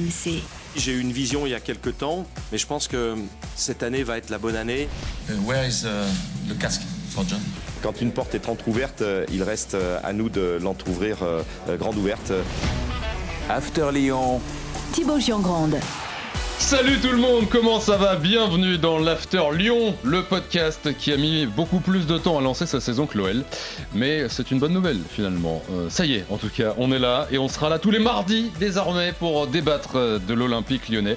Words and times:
RMC. 0.00 0.42
J'ai 0.76 0.92
eu 0.92 1.00
une 1.00 1.12
vision 1.12 1.46
il 1.46 1.50
y 1.50 1.54
a 1.54 1.60
quelques 1.60 1.98
temps, 1.98 2.26
mais 2.52 2.58
je 2.58 2.66
pense 2.66 2.88
que 2.88 3.16
cette 3.56 3.82
année 3.82 4.02
va 4.02 4.18
être 4.18 4.30
la 4.30 4.38
bonne 4.38 4.56
année. 4.56 4.88
Uh, 5.28 5.32
where 5.44 5.66
is 5.66 5.84
uh, 5.84 5.88
le 6.48 6.54
casque 6.54 6.82
for 7.10 7.24
John? 7.28 7.40
Quand 7.82 8.00
une 8.00 8.12
porte 8.12 8.34
est 8.34 8.48
entrouverte, 8.48 9.02
euh, 9.02 9.24
il 9.32 9.42
reste 9.42 9.74
euh, 9.74 9.98
à 10.04 10.12
nous 10.12 10.28
de 10.28 10.58
l'entrouvrir 10.60 11.22
euh, 11.22 11.42
euh, 11.68 11.76
grande 11.76 11.96
ouverte. 11.96 12.32
After 13.48 13.90
Lyon, 13.92 14.40
Thibaut 14.92 15.18
Giangrande. 15.18 15.76
Salut 16.60 16.98
tout 17.00 17.10
le 17.10 17.16
monde, 17.16 17.48
comment 17.50 17.80
ça 17.80 17.96
va? 17.96 18.14
Bienvenue 18.16 18.78
dans 18.78 18.98
l'After 18.98 19.42
Lyon, 19.56 19.94
le 20.04 20.22
podcast 20.22 20.94
qui 20.98 21.10
a 21.12 21.16
mis 21.16 21.46
beaucoup 21.46 21.80
plus 21.80 22.06
de 22.06 22.16
temps 22.16 22.38
à 22.38 22.42
lancer 22.42 22.64
sa 22.66 22.80
saison 22.80 23.06
que 23.06 23.18
l'OL. 23.18 23.42
Mais 23.94 24.28
c'est 24.28 24.50
une 24.52 24.60
bonne 24.60 24.72
nouvelle 24.74 24.98
finalement. 25.10 25.62
Euh, 25.72 25.88
ça 25.90 26.04
y 26.06 26.14
est, 26.14 26.24
en 26.30 26.36
tout 26.36 26.50
cas, 26.54 26.74
on 26.78 26.92
est 26.92 26.98
là 27.00 27.26
et 27.32 27.38
on 27.38 27.48
sera 27.48 27.70
là 27.70 27.78
tous 27.80 27.90
les 27.90 27.98
mardis 27.98 28.52
désormais 28.60 29.12
pour 29.18 29.46
débattre 29.48 29.96
euh, 29.96 30.18
de 30.20 30.32
l'Olympique 30.34 30.88
lyonnais. 30.90 31.16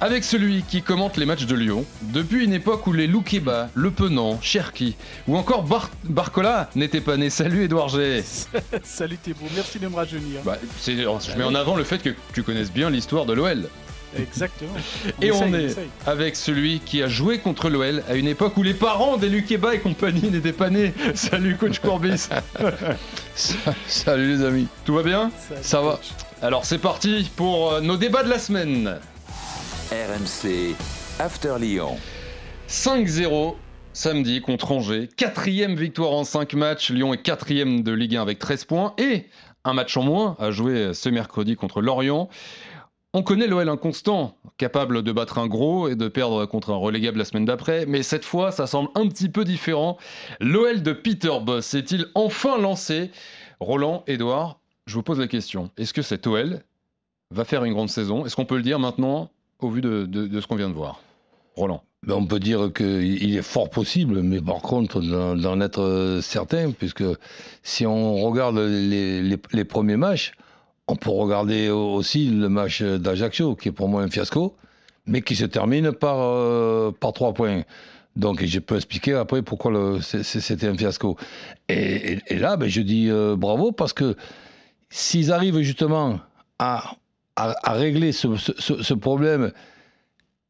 Avec 0.00 0.24
celui 0.24 0.62
qui 0.62 0.80
commente 0.80 1.16
les 1.18 1.26
matchs 1.26 1.44
de 1.46 1.54
Lyon 1.56 1.84
depuis 2.02 2.44
une 2.44 2.52
époque 2.54 2.86
où 2.86 2.92
les 2.92 3.06
Loukeba, 3.08 3.68
Le 3.74 3.90
Penant, 3.90 4.38
Cherki 4.40 4.96
ou 5.28 5.36
encore 5.36 5.64
Bar- 5.64 5.90
Barcola 6.04 6.70
n'étaient 6.76 7.00
pas 7.02 7.16
nés. 7.18 7.30
Salut 7.30 7.64
Edouard 7.64 7.88
G. 7.90 8.22
Salut 8.84 9.18
Thibaut, 9.18 9.46
merci 9.54 9.78
de 9.78 9.88
me 9.88 9.96
rajeunir. 9.96 10.40
Bah, 10.44 10.56
c'est- 10.78 10.96
je 10.96 11.36
mets 11.36 11.44
en 11.44 11.54
avant 11.54 11.76
le 11.76 11.84
fait 11.84 11.98
que 11.98 12.10
tu 12.32 12.42
connaisses 12.42 12.72
bien 12.72 12.88
l'histoire 12.88 13.26
de 13.26 13.34
l'OL. 13.34 13.68
Exactement. 14.18 14.72
Et 15.22 15.30
on 15.32 15.52
est 15.54 15.64
essaye. 15.64 15.88
avec 16.06 16.36
celui 16.36 16.80
qui 16.80 17.02
a 17.02 17.08
joué 17.08 17.38
contre 17.38 17.68
l'OL 17.68 18.02
à 18.08 18.14
une 18.14 18.28
époque 18.28 18.56
où 18.56 18.62
les 18.62 18.74
parents 18.74 19.16
des 19.16 19.28
Lukeba 19.28 19.74
et 19.74 19.78
compagnie 19.80 20.30
n'étaient 20.30 20.52
pas 20.52 20.70
nés. 20.70 20.92
Salut 21.14 21.56
coach 21.56 21.78
Courbis. 21.80 22.28
Salut 23.86 24.36
les 24.36 24.44
amis. 24.44 24.68
Tout 24.84 24.94
va 24.94 25.02
bien? 25.02 25.30
Salut, 25.48 25.60
Ça 25.62 25.80
va? 25.80 25.92
coach. 25.92 26.10
Alors 26.42 26.64
c'est 26.64 26.78
parti 26.78 27.30
pour 27.36 27.72
euh, 27.72 27.80
nos 27.80 27.96
débats 27.96 28.22
de 28.22 28.28
la 28.30 28.38
semaine. 28.38 28.98
RMC, 29.90 30.74
After 31.18 31.54
Lyon. 31.60 31.96
5-0 32.68 33.54
samedi 33.92 34.40
contre 34.40 34.72
Angers. 34.72 35.08
Quatrième 35.16 35.76
victoire 35.76 36.12
en 36.12 36.24
5 36.24 36.54
matchs. 36.54 36.90
Lyon 36.90 37.14
est 37.14 37.22
quatrième 37.22 37.82
de 37.82 37.92
Ligue 37.92 38.16
1 38.16 38.22
avec 38.22 38.38
13 38.38 38.64
points. 38.64 38.94
Et 38.98 39.26
un 39.64 39.72
match 39.74 39.96
en 39.96 40.02
moins 40.02 40.36
à 40.38 40.50
jouer 40.50 40.92
ce 40.94 41.08
mercredi 41.08 41.56
contre 41.56 41.80
Lorient. 41.80 42.28
On 43.16 43.22
connaît 43.22 43.46
l'OL 43.46 43.68
inconstant, 43.68 44.36
capable 44.56 45.04
de 45.04 45.12
battre 45.12 45.38
un 45.38 45.46
gros 45.46 45.86
et 45.86 45.94
de 45.94 46.08
perdre 46.08 46.46
contre 46.46 46.70
un 46.70 46.76
relégable 46.76 47.18
la 47.18 47.24
semaine 47.24 47.44
d'après, 47.44 47.86
mais 47.86 48.02
cette 48.02 48.24
fois, 48.24 48.50
ça 48.50 48.66
semble 48.66 48.88
un 48.96 49.06
petit 49.06 49.28
peu 49.28 49.44
différent. 49.44 49.98
L'OL 50.40 50.82
de 50.82 50.92
Peter 50.92 51.30
Boss 51.40 51.74
est-il 51.74 52.06
enfin 52.16 52.58
lancé? 52.58 53.12
Roland, 53.60 54.02
Edouard, 54.08 54.58
je 54.86 54.94
vous 54.96 55.04
pose 55.04 55.20
la 55.20 55.28
question. 55.28 55.70
Est-ce 55.76 55.94
que 55.94 56.02
cet 56.02 56.26
OL 56.26 56.58
va 57.30 57.44
faire 57.44 57.62
une 57.62 57.72
grande 57.72 57.88
saison? 57.88 58.26
Est-ce 58.26 58.34
qu'on 58.34 58.46
peut 58.46 58.56
le 58.56 58.62
dire 58.62 58.80
maintenant 58.80 59.30
au 59.60 59.70
vu 59.70 59.80
de, 59.80 60.40
ce 60.40 60.46
qu'on 60.48 60.56
vient 60.56 60.68
de 60.68 60.74
voir? 60.74 61.00
Roland. 61.54 61.84
Ben, 62.02 62.14
on 62.16 62.26
peut 62.26 62.40
dire 62.40 62.72
qu'il 62.74 63.36
est 63.36 63.42
fort 63.42 63.70
possible, 63.70 64.22
mais 64.22 64.40
par 64.40 64.60
contre, 64.60 65.00
d'en 65.00 65.60
être 65.60 66.18
certain, 66.20 66.72
puisque 66.72 67.04
si 67.62 67.86
on 67.86 68.16
regarde 68.16 68.58
les 68.58 69.64
premiers 69.64 69.96
matchs, 69.96 70.32
on 70.88 70.96
peut 70.96 71.10
regarder 71.10 71.70
au- 71.70 71.94
aussi 71.94 72.26
le 72.26 72.48
match 72.48 72.82
d'Ajaccio, 72.82 73.54
qui 73.56 73.68
est 73.68 73.72
pour 73.72 73.88
moi 73.88 74.02
un 74.02 74.10
fiasco, 74.10 74.54
mais 75.06 75.22
qui 75.22 75.36
se 75.36 75.44
termine 75.44 75.92
par, 75.92 76.16
euh, 76.20 76.90
par 76.92 77.12
trois 77.12 77.32
points. 77.32 77.62
Donc, 78.16 78.44
je 78.44 78.58
peux 78.60 78.76
expliquer 78.76 79.14
après 79.14 79.42
pourquoi 79.42 79.98
c'était 80.02 80.68
un 80.68 80.76
fiasco. 80.76 81.16
Et, 81.68 82.18
là, 82.38 82.56
ben, 82.56 82.68
je 82.68 82.80
dis 82.80 83.08
euh, 83.10 83.34
bravo, 83.36 83.72
parce 83.72 83.92
que 83.92 84.14
s'ils 84.88 85.32
arrivent 85.32 85.60
justement 85.60 86.20
à, 86.58 86.94
régler 87.74 88.12
ce- 88.12 88.28
problème 88.94 89.50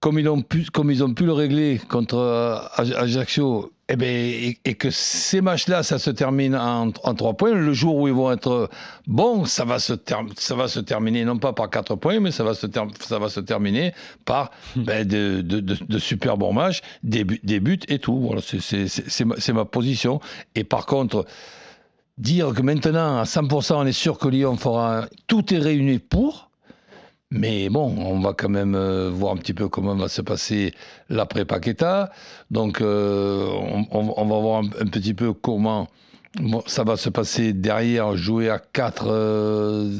comme 0.00 0.18
ils 0.18 0.28
ont 0.28 0.42
pu, 0.42 0.66
comme 0.66 0.90
ils 0.90 1.02
ont 1.02 1.14
pu 1.14 1.24
le 1.24 1.32
régler 1.32 1.80
contre 1.88 2.16
euh, 2.18 2.56
Aj- 2.76 2.92
Ajaccio, 2.94 3.72
eh 3.88 3.96
ben, 3.96 4.06
et, 4.08 4.58
et 4.64 4.74
que 4.74 4.90
ces 4.90 5.40
matchs-là, 5.42 5.82
ça 5.82 5.98
se 5.98 6.10
termine 6.10 6.56
en, 6.56 6.90
en 7.02 7.14
trois 7.14 7.34
points, 7.34 7.52
le 7.52 7.72
jour 7.74 7.96
où 7.96 8.08
ils 8.08 8.14
vont 8.14 8.32
être 8.32 8.70
bons, 9.06 9.44
ça 9.44 9.64
va 9.66 9.78
se, 9.78 9.92
ter- 9.92 10.24
ça 10.38 10.54
va 10.54 10.68
se 10.68 10.80
terminer 10.80 11.24
non 11.24 11.36
pas 11.38 11.52
par 11.52 11.68
quatre 11.68 11.94
points, 11.94 12.18
mais 12.20 12.30
ça 12.30 12.44
va 12.44 12.54
se, 12.54 12.66
ter- 12.66 12.86
ça 13.00 13.18
va 13.18 13.28
se 13.28 13.40
terminer 13.40 13.92
par 14.24 14.50
ben, 14.74 15.06
de, 15.06 15.42
de- 15.42 15.60
de- 15.60 15.76
de 15.86 15.98
super 15.98 16.38
bons 16.38 16.52
matchs, 16.54 16.80
des, 17.02 17.24
buts- 17.24 17.40
des 17.44 17.60
buts 17.60 17.80
et 17.88 17.98
tout. 17.98 18.18
Voilà, 18.20 18.40
c'est- 18.42 19.24
ma, 19.24 19.34
c'est 19.38 19.52
ma 19.52 19.64
position. 19.66 20.20
Et 20.54 20.64
par 20.64 20.86
contre, 20.86 21.26
dire 22.16 22.54
que 22.54 22.62
maintenant, 22.62 23.18
à 23.18 23.24
100%, 23.24 23.74
on 23.74 23.86
est 23.86 23.92
sûr 23.92 24.18
que 24.18 24.28
Lyon 24.28 24.56
fera... 24.56 25.06
Tout 25.26 25.52
est 25.52 25.58
réuni 25.58 25.98
pour... 25.98 26.50
Mais 27.36 27.68
bon, 27.68 27.92
on 27.98 28.20
va 28.20 28.32
quand 28.32 28.48
même 28.48 28.76
euh, 28.76 29.10
voir 29.10 29.32
un 29.32 29.36
petit 29.36 29.54
peu 29.54 29.68
comment 29.68 29.96
va 29.96 30.06
se 30.06 30.22
passer 30.22 30.72
l'après 31.08 31.44
Paqueta. 31.44 32.12
Donc, 32.52 32.80
euh, 32.80 33.44
on, 33.90 34.24
va 34.24 34.38
voir 34.38 34.62
un, 34.62 34.86
petit 34.86 35.14
peu 35.14 35.32
comment 35.32 35.88
ça 36.66 36.84
va 36.84 36.96
se 36.96 37.08
passer 37.08 37.52
derrière, 37.52 38.16
jouer 38.16 38.50
à 38.50 38.60
quatre 38.60 39.08
euh, 39.08 39.98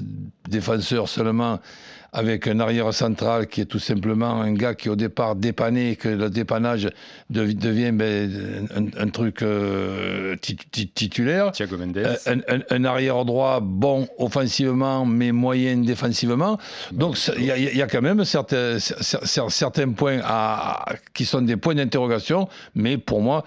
défenseurs 0.49 1.09
seulement, 1.09 1.59
avec 2.15 2.47
un 2.47 2.61
arrière 2.61 2.95
central 2.95 3.49
qui 3.49 3.61
est 3.61 3.65
tout 3.65 3.81
simplement 3.81 4.41
un 4.41 4.53
gars 4.53 4.75
qui 4.75 4.89
au 4.89 4.95
départ 4.97 5.35
dépannait, 5.35 5.97
que 5.97 6.09
le 6.09 6.31
dépannage 6.31 6.89
dev- 7.29 7.55
devient 7.55 7.91
ben, 7.93 8.69
un, 8.75 9.03
un 9.03 9.09
truc 9.09 9.43
euh, 9.43 10.37
tit- 10.41 10.57
tit- 10.71 10.89
titulaire. 10.89 11.51
Thiago 11.51 11.77
Mendes. 11.77 12.07
Un, 12.27 12.39
un- 12.49 12.63
un 12.71 12.85
arrière 12.85 13.25
droit 13.25 13.59
bon 13.61 14.07
offensivement, 14.19 15.05
mais 15.05 15.33
moyen 15.33 15.79
défensivement. 15.79 16.59
Donc 16.93 17.19
il 17.37 17.45
y, 17.45 17.51
a- 17.51 17.59
il 17.59 17.77
y 17.77 17.83
a 17.83 17.87
quand 17.89 18.03
même 18.03 18.25
certains, 18.25 18.77
cer- 18.77 19.25
cer- 19.25 19.51
certains 19.51 19.91
points 19.91 20.21
à- 20.25 20.85
qui 21.15 21.25
sont 21.25 21.43
des 21.43 21.57
points 21.57 21.75
d'interrogation, 21.75 22.49
mais 22.77 22.97
pour 22.97 23.23
moi, 23.23 23.45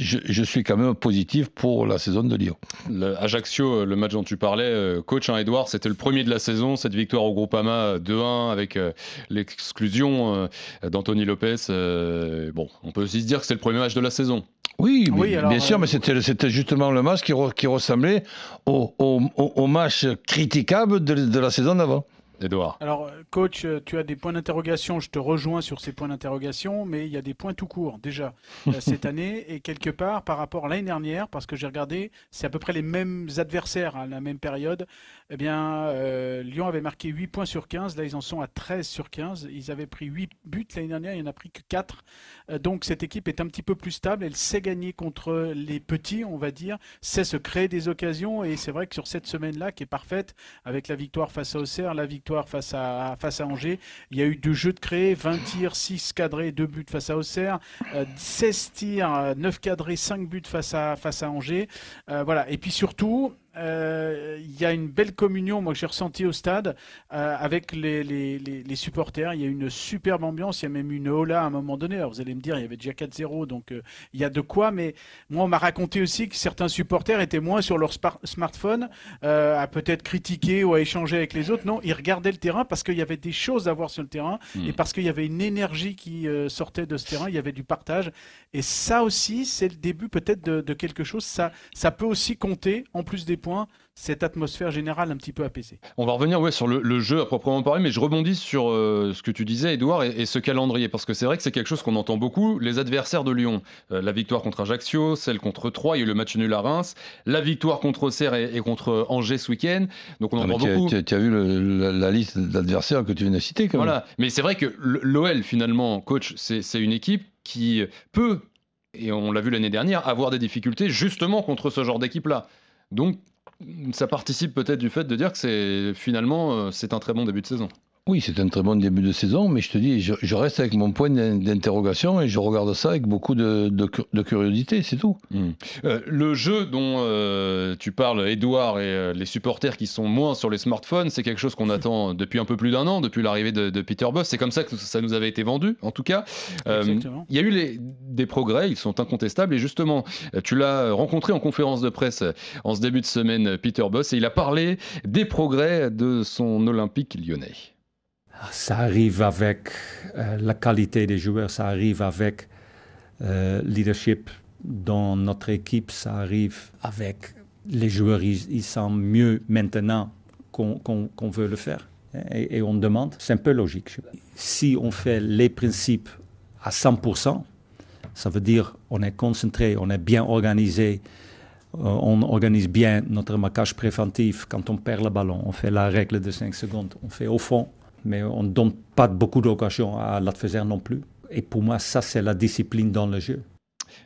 je, 0.00 0.18
je 0.24 0.42
suis 0.42 0.64
quand 0.64 0.76
même 0.76 0.94
positif 0.96 1.50
pour 1.50 1.86
la 1.86 1.98
saison 1.98 2.24
de 2.24 2.34
Lyon. 2.34 2.56
Le 2.90 3.16
Ajaccio, 3.22 3.84
le 3.84 3.94
match 3.94 4.10
dont 4.10 4.24
tu 4.24 4.36
parlais, 4.36 4.64
euh, 4.64 5.02
coach 5.02 5.30
hein, 5.30 5.36
Edouard, 5.36 5.68
c'était 5.68 5.88
le 5.88 5.94
premier 5.94 6.24
de 6.24 6.30
la 6.30 6.40
saison, 6.40 6.74
cette 6.74 6.94
victoire 6.96 7.22
au 7.22 7.32
Groupama 7.32 8.00
2-1 8.08 8.50
avec 8.52 8.76
euh, 8.76 8.92
l'exclusion 9.30 10.34
euh, 10.34 10.88
d'Anthony 10.88 11.24
Lopez. 11.24 11.56
euh, 11.70 12.50
bon, 12.54 12.68
on 12.82 12.90
peut 12.92 13.02
aussi 13.02 13.20
se 13.22 13.26
dire 13.26 13.40
que 13.40 13.46
c'est 13.46 13.54
le 13.54 13.60
premier 13.60 13.78
match 13.78 13.94
de 13.94 14.00
la 14.00 14.10
saison. 14.10 14.44
Oui, 14.78 15.08
Oui, 15.12 15.30
mais- 15.30 15.36
alors, 15.36 15.50
bien 15.50 15.58
sûr, 15.60 15.76
euh, 15.76 15.80
mais 15.80 15.86
c'était 15.88 16.20
c'était 16.22 16.50
justement 16.50 16.90
le 16.92 17.02
match 17.02 17.22
qui, 17.22 17.32
re- 17.32 17.52
qui 17.52 17.66
ressemblait 17.66 18.22
au, 18.66 18.94
au- 18.98 19.20
au- 19.36 19.52
au 19.56 19.66
match 19.66 20.06
critiquable 20.26 21.02
de, 21.02 21.14
de 21.14 21.38
la 21.40 21.50
saison 21.50 21.74
d'avant. 21.74 22.04
Edouard. 22.40 22.76
Alors, 22.80 23.06
euh, 23.06 23.22
coach, 23.30 23.64
euh, 23.64 23.80
tu 23.84 23.98
as 23.98 24.02
des 24.02 24.16
points 24.16 24.32
d'interrogation, 24.32 25.00
je 25.00 25.10
te 25.10 25.18
rejoins 25.18 25.60
sur 25.60 25.80
ces 25.80 25.92
points 25.92 26.08
d'interrogation, 26.08 26.84
mais 26.84 27.06
il 27.06 27.12
y 27.12 27.16
a 27.16 27.22
des 27.22 27.34
points 27.34 27.54
tout 27.54 27.66
court 27.66 27.98
déjà 27.98 28.34
euh, 28.66 28.72
cette 28.80 29.06
année 29.06 29.44
et 29.52 29.60
quelque 29.60 29.90
part 29.90 30.22
par 30.22 30.38
rapport 30.38 30.66
à 30.66 30.68
l'année 30.68 30.82
dernière, 30.82 31.28
parce 31.28 31.46
que 31.46 31.56
j'ai 31.56 31.66
regardé, 31.66 32.12
c'est 32.30 32.46
à 32.46 32.50
peu 32.50 32.58
près 32.58 32.72
les 32.72 32.82
mêmes 32.82 33.28
adversaires 33.38 33.96
à 33.96 34.06
la 34.06 34.20
même 34.20 34.38
période. 34.38 34.86
Eh 35.30 35.36
bien, 35.36 35.88
euh, 35.88 36.42
Lyon 36.42 36.68
avait 36.68 36.80
marqué 36.80 37.08
8 37.08 37.26
points 37.26 37.44
sur 37.44 37.68
15, 37.68 37.96
là 37.96 38.04
ils 38.04 38.16
en 38.16 38.20
sont 38.20 38.40
à 38.40 38.46
13 38.46 38.86
sur 38.86 39.10
15. 39.10 39.48
Ils 39.52 39.70
avaient 39.70 39.86
pris 39.86 40.06
8 40.06 40.30
buts 40.44 40.66
l'année 40.74 40.88
dernière, 40.88 41.12
il 41.14 41.16
n'y 41.16 41.22
en 41.22 41.30
a 41.30 41.32
pris 41.32 41.50
que 41.50 41.60
4. 41.68 42.04
Euh, 42.50 42.58
donc 42.58 42.84
cette 42.84 43.02
équipe 43.02 43.28
est 43.28 43.40
un 43.40 43.46
petit 43.46 43.62
peu 43.62 43.74
plus 43.74 43.90
stable, 43.90 44.24
elle 44.24 44.36
sait 44.36 44.60
gagner 44.60 44.92
contre 44.92 45.52
les 45.54 45.80
petits, 45.80 46.24
on 46.24 46.36
va 46.36 46.50
dire, 46.50 46.78
sait 47.00 47.24
se 47.24 47.36
créer 47.36 47.68
des 47.68 47.88
occasions 47.88 48.44
et 48.44 48.56
c'est 48.56 48.72
vrai 48.72 48.86
que 48.86 48.94
sur 48.94 49.06
cette 49.06 49.26
semaine-là 49.26 49.72
qui 49.72 49.82
est 49.82 49.86
parfaite, 49.86 50.34
avec 50.64 50.88
la 50.88 50.96
victoire 50.96 51.32
face 51.32 51.56
à 51.56 51.58
Auxerre, 51.58 51.94
la 51.94 52.06
victoire 52.06 52.27
face 52.46 52.74
à, 52.74 53.16
face 53.18 53.40
à 53.40 53.46
Angers, 53.46 53.78
il 54.10 54.18
y 54.18 54.22
a 54.22 54.26
eu 54.26 54.36
deux 54.36 54.52
jeux 54.52 54.72
de 54.72 54.80
créés, 54.80 55.14
20 55.14 55.38
tirs, 55.44 55.76
6 55.76 56.12
cadrés, 56.12 56.52
2 56.52 56.66
buts 56.66 56.84
face 56.88 57.10
à 57.10 57.16
Auxerre, 57.16 57.58
euh, 57.94 58.04
16 58.16 58.72
tirs, 58.72 59.14
euh, 59.14 59.34
9 59.36 59.60
cadrés, 59.60 59.96
5 59.96 60.28
buts 60.28 60.42
face 60.44 60.74
à, 60.74 60.96
face 60.96 61.22
à 61.22 61.30
Angers. 61.30 61.68
Euh, 62.10 62.22
voilà. 62.24 62.48
Et 62.50 62.58
puis 62.58 62.70
surtout, 62.70 63.32
euh, 63.32 63.47
il 63.60 64.60
y 64.60 64.64
a 64.64 64.72
une 64.72 64.88
belle 64.88 65.14
communion, 65.14 65.60
moi 65.62 65.72
que 65.72 65.78
j'ai 65.78 65.86
ressenti 65.86 66.24
au 66.26 66.32
stade, 66.32 66.76
euh, 67.12 67.36
avec 67.38 67.72
les, 67.72 68.02
les- 68.04 68.38
les- 68.38 68.62
les 68.62 68.76
supporters. 68.76 69.34
Il 69.34 69.40
y 69.40 69.44
a 69.44 69.48
une 69.48 69.68
superbe 69.70 70.24
ambiance, 70.24 70.62
il 70.62 70.64
y 70.64 70.66
a 70.66 70.70
même 70.70 70.92
une 70.92 71.08
hola 71.08 71.42
à 71.42 71.44
un 71.44 71.50
moment 71.50 71.76
donné. 71.76 71.96
Alors 71.96 72.10
vous 72.10 72.20
allez 72.20 72.34
me 72.34 72.40
dire, 72.40 72.56
il 72.58 72.62
y 72.62 72.64
avait 72.64 72.76
déjà 72.76 72.92
4-0, 72.92 73.46
donc 73.46 73.72
euh, 73.72 73.82
il 74.12 74.20
y 74.20 74.24
a 74.24 74.30
de 74.30 74.40
quoi, 74.40 74.70
mais 74.70 74.94
moi 75.30 75.44
on 75.44 75.48
m'a 75.48 75.58
raconté 75.58 76.00
aussi 76.02 76.28
que 76.28 76.36
certains 76.36 76.68
supporters 76.68 77.20
étaient 77.20 77.40
moins 77.40 77.62
sur 77.62 77.78
leur 77.78 77.92
smartphone, 78.24 78.88
euh, 79.24 79.58
à 79.58 79.66
peut-être 79.66 80.02
critiquer 80.02 80.64
ou 80.64 80.74
à 80.74 80.80
échanger 80.80 81.16
avec 81.16 81.32
les 81.32 81.50
autres. 81.50 81.66
Non, 81.66 81.80
ils 81.82 81.92
regardaient 81.92 82.32
le 82.32 82.38
terrain 82.38 82.64
parce 82.64 82.82
qu'il 82.82 82.96
y 82.96 83.02
avait 83.02 83.16
des 83.16 83.32
choses 83.32 83.68
à 83.68 83.72
voir 83.72 83.90
sur 83.90 84.02
le 84.02 84.08
terrain 84.08 84.38
Mm. 84.54 84.68
et 84.68 84.72
parce 84.72 84.92
qu'il 84.92 85.04
y 85.04 85.08
avait 85.08 85.26
une 85.26 85.40
énergie 85.40 85.96
qui 85.96 86.26
euh, 86.28 86.48
sortait 86.48 86.86
de 86.86 86.96
ce 86.96 87.06
terrain, 87.06 87.28
il 87.28 87.34
y 87.34 87.38
avait 87.38 87.52
du 87.52 87.64
partage. 87.64 88.10
Et 88.54 88.62
ça 88.62 89.02
aussi, 89.02 89.44
c'est 89.46 89.68
le 89.68 89.76
début 89.76 90.08
peut-être 90.08 90.42
de, 90.44 90.60
de 90.60 90.74
quelque 90.74 91.04
chose. 91.04 91.24
Ça, 91.24 91.52
ça 91.74 91.90
peut 91.90 92.06
aussi 92.06 92.36
compter, 92.36 92.84
en 92.94 93.02
plus 93.02 93.24
des 93.26 93.36
points, 93.36 93.47
cette 93.94 94.22
atmosphère 94.22 94.70
générale 94.70 95.10
un 95.10 95.16
petit 95.16 95.32
peu 95.32 95.42
apaisée. 95.44 95.80
On 95.96 96.06
va 96.06 96.12
revenir 96.12 96.40
ouais, 96.40 96.52
sur 96.52 96.68
le, 96.68 96.80
le 96.80 97.00
jeu 97.00 97.20
à 97.20 97.26
proprement 97.26 97.62
parler, 97.62 97.82
mais 97.82 97.90
je 97.90 97.98
rebondis 97.98 98.36
sur 98.36 98.68
euh, 98.70 99.12
ce 99.14 99.22
que 99.22 99.30
tu 99.32 99.44
disais, 99.44 99.74
Edouard, 99.74 100.04
et, 100.04 100.10
et 100.20 100.24
ce 100.26 100.38
calendrier, 100.38 100.88
parce 100.88 101.04
que 101.04 101.14
c'est 101.14 101.26
vrai 101.26 101.36
que 101.36 101.42
c'est 101.42 101.50
quelque 101.50 101.66
chose 101.66 101.82
qu'on 101.82 101.96
entend 101.96 102.16
beaucoup. 102.16 102.58
Les 102.60 102.78
adversaires 102.78 103.24
de 103.24 103.32
Lyon, 103.32 103.60
euh, 103.90 104.00
la 104.00 104.12
victoire 104.12 104.42
contre 104.42 104.60
Ajaccio, 104.60 105.16
celle 105.16 105.38
contre 105.40 105.70
Troyes, 105.70 105.96
il 105.96 106.00
y 106.00 106.02
a 106.02 106.04
eu 106.04 106.08
le 106.08 106.14
match 106.14 106.36
nul 106.36 106.52
à 106.54 106.60
Reims, 106.60 106.94
la 107.26 107.40
victoire 107.40 107.80
contre 107.80 108.04
Auxerre 108.04 108.34
et, 108.34 108.54
et 108.54 108.60
contre 108.60 109.04
Angers 109.08 109.38
ce 109.38 109.50
week-end. 109.50 109.86
Donc 110.20 110.32
on 110.32 110.40
Ah, 110.42 110.46
mais 110.46 110.54
entend 110.54 110.64
tu, 110.66 110.70
as- 110.70 110.74
beaucoup. 110.76 111.02
tu 111.02 111.14
as- 111.14 111.18
vu 111.18 111.30
le- 111.30 111.78
la, 111.80 111.92
la 111.92 112.10
liste 112.12 112.38
d'adversaires 112.38 113.04
que 113.04 113.12
tu 113.12 113.24
viens 113.24 113.32
de 113.32 113.38
citer 113.40 113.66
quand 113.68 113.78
même. 113.78 113.86
Voilà. 113.86 114.04
Mais 114.18 114.30
c'est 114.30 114.42
vrai 114.42 114.54
que 114.54 114.72
l'OL, 114.78 115.42
finalement, 115.42 116.00
coach, 116.00 116.34
c'est 116.36 116.62
c'est 116.62 116.80
une 116.80 116.92
équipe 116.92 117.24
qui 117.42 117.82
peut, 118.12 118.40
et 118.94 119.10
on 119.10 119.32
l'a 119.32 119.40
vu 119.40 119.50
l'année 119.50 119.70
dernière, 119.70 120.06
avoir 120.06 120.30
des 120.30 120.38
difficultés 120.38 120.88
justement 120.88 121.42
contre 121.42 121.70
ce 121.70 121.82
genre 121.82 121.98
d'équipe-là. 121.98 122.46
Donc, 122.90 123.18
ça 123.92 124.06
participe 124.06 124.54
peut-être 124.54 124.78
du 124.78 124.90
fait 124.90 125.04
de 125.04 125.16
dire 125.16 125.32
que 125.32 125.38
c'est 125.38 125.92
finalement 125.94 126.52
euh, 126.52 126.70
c'est 126.70 126.92
un 126.92 127.00
très 127.00 127.12
bon 127.12 127.24
début 127.24 127.42
de 127.42 127.46
saison. 127.46 127.68
Oui, 128.08 128.22
c'est 128.22 128.40
un 128.40 128.48
très 128.48 128.62
bon 128.62 128.74
début 128.76 129.02
de 129.02 129.12
saison, 129.12 129.50
mais 129.50 129.60
je 129.60 129.70
te 129.70 129.76
dis, 129.76 130.00
je, 130.00 130.14
je 130.22 130.34
reste 130.34 130.60
avec 130.60 130.72
mon 130.72 130.92
point 130.92 131.10
d'in- 131.10 131.36
d'interrogation 131.36 132.20
et 132.22 132.26
je 132.28 132.38
regarde 132.38 132.72
ça 132.72 132.88
avec 132.88 133.02
beaucoup 133.06 133.34
de, 133.34 133.68
de 133.68 133.84
cu- 133.84 134.02
de 134.14 134.22
curiosité, 134.22 134.82
c'est 134.82 134.96
tout. 134.96 135.18
Euh, 135.84 136.00
le 136.06 136.32
jeu 136.32 136.64
dont 136.64 136.96
euh, 137.00 137.76
tu 137.78 137.92
parles, 137.92 138.26
Edouard, 138.26 138.80
et 138.80 138.84
euh, 138.84 139.12
les 139.12 139.26
supporters 139.26 139.76
qui 139.76 139.86
sont 139.86 140.06
moins 140.08 140.34
sur 140.34 140.48
les 140.48 140.56
smartphones, 140.56 141.10
c'est 141.10 141.22
quelque 141.22 141.38
chose 141.38 141.54
qu'on 141.54 141.68
attend 141.68 142.14
depuis 142.14 142.38
un 142.38 142.46
peu 142.46 142.56
plus 142.56 142.70
d'un 142.70 142.86
an, 142.86 143.02
depuis 143.02 143.20
l'arrivée 143.22 143.52
de, 143.52 143.68
de 143.68 143.82
Peter 143.82 144.06
Boss. 144.10 144.26
C'est 144.26 144.38
comme 144.38 144.52
ça 144.52 144.64
que 144.64 144.74
ça 144.74 145.02
nous 145.02 145.12
avait 145.12 145.28
été 145.28 145.42
vendu, 145.42 145.76
en 145.82 145.90
tout 145.90 146.02
cas. 146.02 146.24
Euh. 146.66 146.82
Il 147.28 147.36
y 147.36 147.38
a 147.38 147.42
eu 147.42 147.50
les- 147.50 147.78
des 148.08 148.24
progrès, 148.24 148.70
ils 148.70 148.76
sont 148.76 149.00
incontestables. 149.00 149.54
Et 149.54 149.58
justement, 149.58 150.04
tu 150.44 150.56
l'as 150.56 150.92
rencontré 150.92 151.34
en 151.34 151.40
conférence 151.40 151.82
de 151.82 151.90
presse 151.90 152.24
en 152.64 152.74
ce 152.74 152.80
début 152.80 153.02
de 153.02 153.06
semaine, 153.06 153.58
Peter 153.58 153.84
Boss, 153.90 154.14
et 154.14 154.16
il 154.16 154.24
a 154.24 154.30
parlé 154.30 154.78
des 155.04 155.26
progrès 155.26 155.90
de 155.90 156.22
son 156.22 156.66
Olympique 156.66 157.14
lyonnais. 157.22 157.52
Ça 158.50 158.78
arrive 158.78 159.22
avec 159.22 159.70
euh, 160.16 160.36
la 160.38 160.54
qualité 160.54 161.06
des 161.06 161.18
joueurs, 161.18 161.50
ça 161.50 161.66
arrive 161.66 162.02
avec 162.02 162.48
euh, 163.20 163.62
leadership 163.64 164.30
dans 164.62 165.16
notre 165.16 165.48
équipe, 165.48 165.90
ça 165.90 166.14
arrive 166.16 166.70
avec 166.82 167.34
les 167.68 167.88
joueurs, 167.88 168.22
ils, 168.22 168.50
ils 168.50 168.62
sont 168.62 168.90
mieux 168.90 169.42
maintenant 169.48 170.12
qu'on 170.52 171.30
veut 171.30 171.46
le 171.46 171.56
faire. 171.56 171.88
Et, 172.32 172.56
et 172.56 172.62
on 172.62 172.74
demande, 172.74 173.14
c'est 173.18 173.32
un 173.32 173.38
peu 173.38 173.52
logique. 173.52 173.96
Si 174.34 174.76
on 174.80 174.90
fait 174.90 175.20
les 175.20 175.48
principes 175.48 176.08
à 176.62 176.70
100%, 176.70 177.42
ça 178.14 178.30
veut 178.30 178.40
dire 178.40 178.76
on 178.90 179.02
est 179.02 179.12
concentré, 179.12 179.76
on 179.78 179.90
est 179.90 179.98
bien 179.98 180.24
organisé, 180.24 181.00
euh, 181.74 181.78
on 181.84 182.22
organise 182.22 182.68
bien 182.68 183.02
notre 183.08 183.36
marquage 183.36 183.74
préventif. 183.74 184.46
Quand 184.48 184.70
on 184.70 184.76
perd 184.76 185.04
le 185.04 185.10
ballon, 185.10 185.42
on 185.44 185.52
fait 185.52 185.70
la 185.70 185.88
règle 185.88 186.20
de 186.20 186.30
5 186.30 186.54
secondes, 186.54 186.94
on 187.02 187.08
fait 187.08 187.26
au 187.26 187.38
fond, 187.38 187.68
mais 188.04 188.22
on 188.22 188.42
ne 188.42 188.48
donne 188.48 188.72
pas 188.94 189.08
beaucoup 189.08 189.40
d'occasions 189.40 189.98
à 189.98 190.20
l'adversaire 190.20 190.64
non 190.64 190.78
plus. 190.78 191.02
Et 191.30 191.42
pour 191.42 191.62
moi, 191.62 191.78
ça, 191.78 192.00
c'est 192.02 192.22
la 192.22 192.34
discipline 192.34 192.90
dans 192.92 193.06
le 193.06 193.20
jeu. 193.20 193.42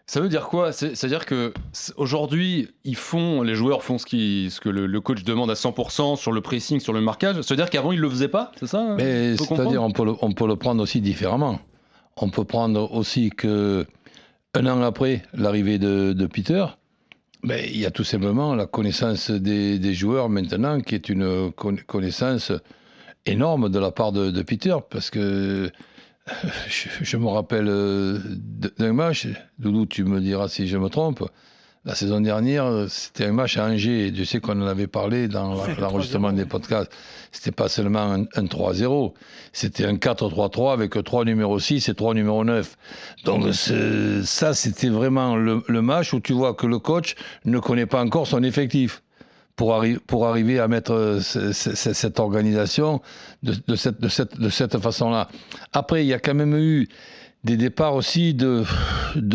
Ça 0.07 0.21
veut 0.21 0.29
dire 0.29 0.47
quoi? 0.49 0.73
C'est- 0.73 0.95
C'est-à-dire 0.95 1.27
que 1.27 1.53
aujourd'hui, 1.97 2.69
ils 2.85 2.97
font, 2.97 3.43
les 3.43 3.55
joueurs 3.55 3.83
font 3.83 3.99
ce, 3.99 4.07
qui, 4.07 4.49
ce 4.51 4.61
que 4.61 4.69
le, 4.69 4.87
le 4.87 5.01
coach 5.01 5.23
demande 5.25 5.51
à 5.51 5.55
100% 5.55 6.17
sur 6.17 6.33
le 6.33 6.41
pressing, 6.41 6.81
sur 6.81 6.93
le 6.93 7.01
marquage. 7.01 7.41
C'est-à-dire 7.43 7.71
qu'avant, 7.71 7.93
ils 7.93 8.01
le 8.01 8.09
faisaient 8.11 8.29
pas, 8.29 8.53
c'est 8.59 8.67
ça 8.67 8.95
Mais 8.97 9.33
on 9.35 9.37
peut 9.47 9.55
c'est-à-dire, 9.57 9.83
on 9.83 9.91
peut, 9.91 10.05
le, 10.05 10.15
on 10.21 10.33
peut 10.33 10.47
le 10.47 10.57
prendre 10.57 10.83
aussi 10.83 11.01
différemment. 11.01 11.61
On 12.17 12.29
peut 12.31 12.45
prendre 12.45 12.93
aussi 12.93 13.31
que 13.31 13.87
un 14.55 14.67
an 14.67 14.83
après 14.83 15.23
l'arrivée 15.33 15.79
de, 15.79 16.13
de 16.13 16.27
Peter, 16.27 16.67
ben, 17.43 17.65
il 17.67 17.79
y 17.79 17.87
a 17.87 17.91
tout 17.91 18.05
simplement 18.05 18.55
la 18.55 18.67
connaissance 18.67 19.31
des, 19.31 19.79
des 19.79 19.95
joueurs 19.95 20.29
maintenant 20.29 20.81
qui 20.81 20.95
est 20.95 21.09
une 21.09 21.51
con- 21.53 21.77
connaissance 21.87 22.53
énorme 23.27 23.69
de 23.69 23.79
la 23.79 23.91
part 23.91 24.13
de, 24.13 24.31
de 24.31 24.43
Peter 24.43 24.77
parce 24.91 25.11
que 25.11 25.71
je, 26.69 26.89
je 27.03 27.17
me 27.17 27.29
rappelle 27.29 27.69
euh, 27.69 28.19
d'un 28.79 28.93
match, 28.93 29.29
Doudou, 29.59 29.87
tu 29.87 30.05
me 30.05 30.21
diras 30.21 30.49
si 30.49 30.69
je 30.69 30.79
me 30.79 30.89
trompe. 30.89 31.29
La 31.85 31.97
saison 31.97 32.21
dernière, 32.21 32.87
c'était 32.89 33.25
un 33.25 33.33
match 33.33 33.57
à 33.57 33.65
Angers. 33.67 34.07
et 34.07 34.15
Je 34.15 34.23
sais 34.23 34.39
qu'on 34.39 34.63
en 34.63 34.67
avait 34.67 34.87
parlé 34.87 35.27
dans 35.27 35.67
l'enregistrement 35.81 36.31
3-0. 36.31 36.35
des 36.37 36.45
podcasts. 36.45 36.93
C'était 37.33 37.51
pas 37.51 37.69
seulement 37.69 38.13
un, 38.13 38.21
un 38.23 38.45
3-0, 38.45 39.15
c'était 39.53 39.85
un 39.87 39.95
4-3-3 39.95 40.75
avec 40.75 41.03
3 41.03 41.25
numéro 41.25 41.59
6 41.59 41.89
et 41.89 41.95
3 41.95 42.15
numéro 42.15 42.45
9. 42.45 42.77
Donc 43.25 43.53
ça, 43.53 44.55
c'était 44.55 44.91
vraiment 44.91 45.35
le, 45.35 45.65
le 45.67 45.83
match 45.83 46.13
où 46.13 46.21
tu 46.21 46.35
vois 46.35 46.55
que 46.55 46.69
le 46.69 46.79
coach 46.79 47.17
ne 47.45 47.59
connaît 47.59 47.87
pas 47.87 48.01
encore 48.01 48.29
son 48.29 48.45
effectif 48.45 49.03
pour, 49.63 49.75
arri- 49.81 50.01
pour 50.09 50.27
arriver 50.27 50.59
à 50.59 50.67
mettre 50.67 50.93
euh, 50.93 51.21
ce- 51.21 51.53
ce- 51.53 51.77
ce- 51.77 51.93
cette 51.93 52.19
organisation 52.19 53.01
de, 53.45 53.55
cette, 53.77 54.79
façon-là. 54.79 55.29
Après, 55.73 56.05
il 56.05 56.09
y 56.09 56.13
a 56.15 56.19
quand 56.19 56.35
même 56.35 56.57
eu 56.57 56.89
des 57.45 57.57
départs 57.57 57.95
aussi 57.95 58.35
de, 58.35 58.65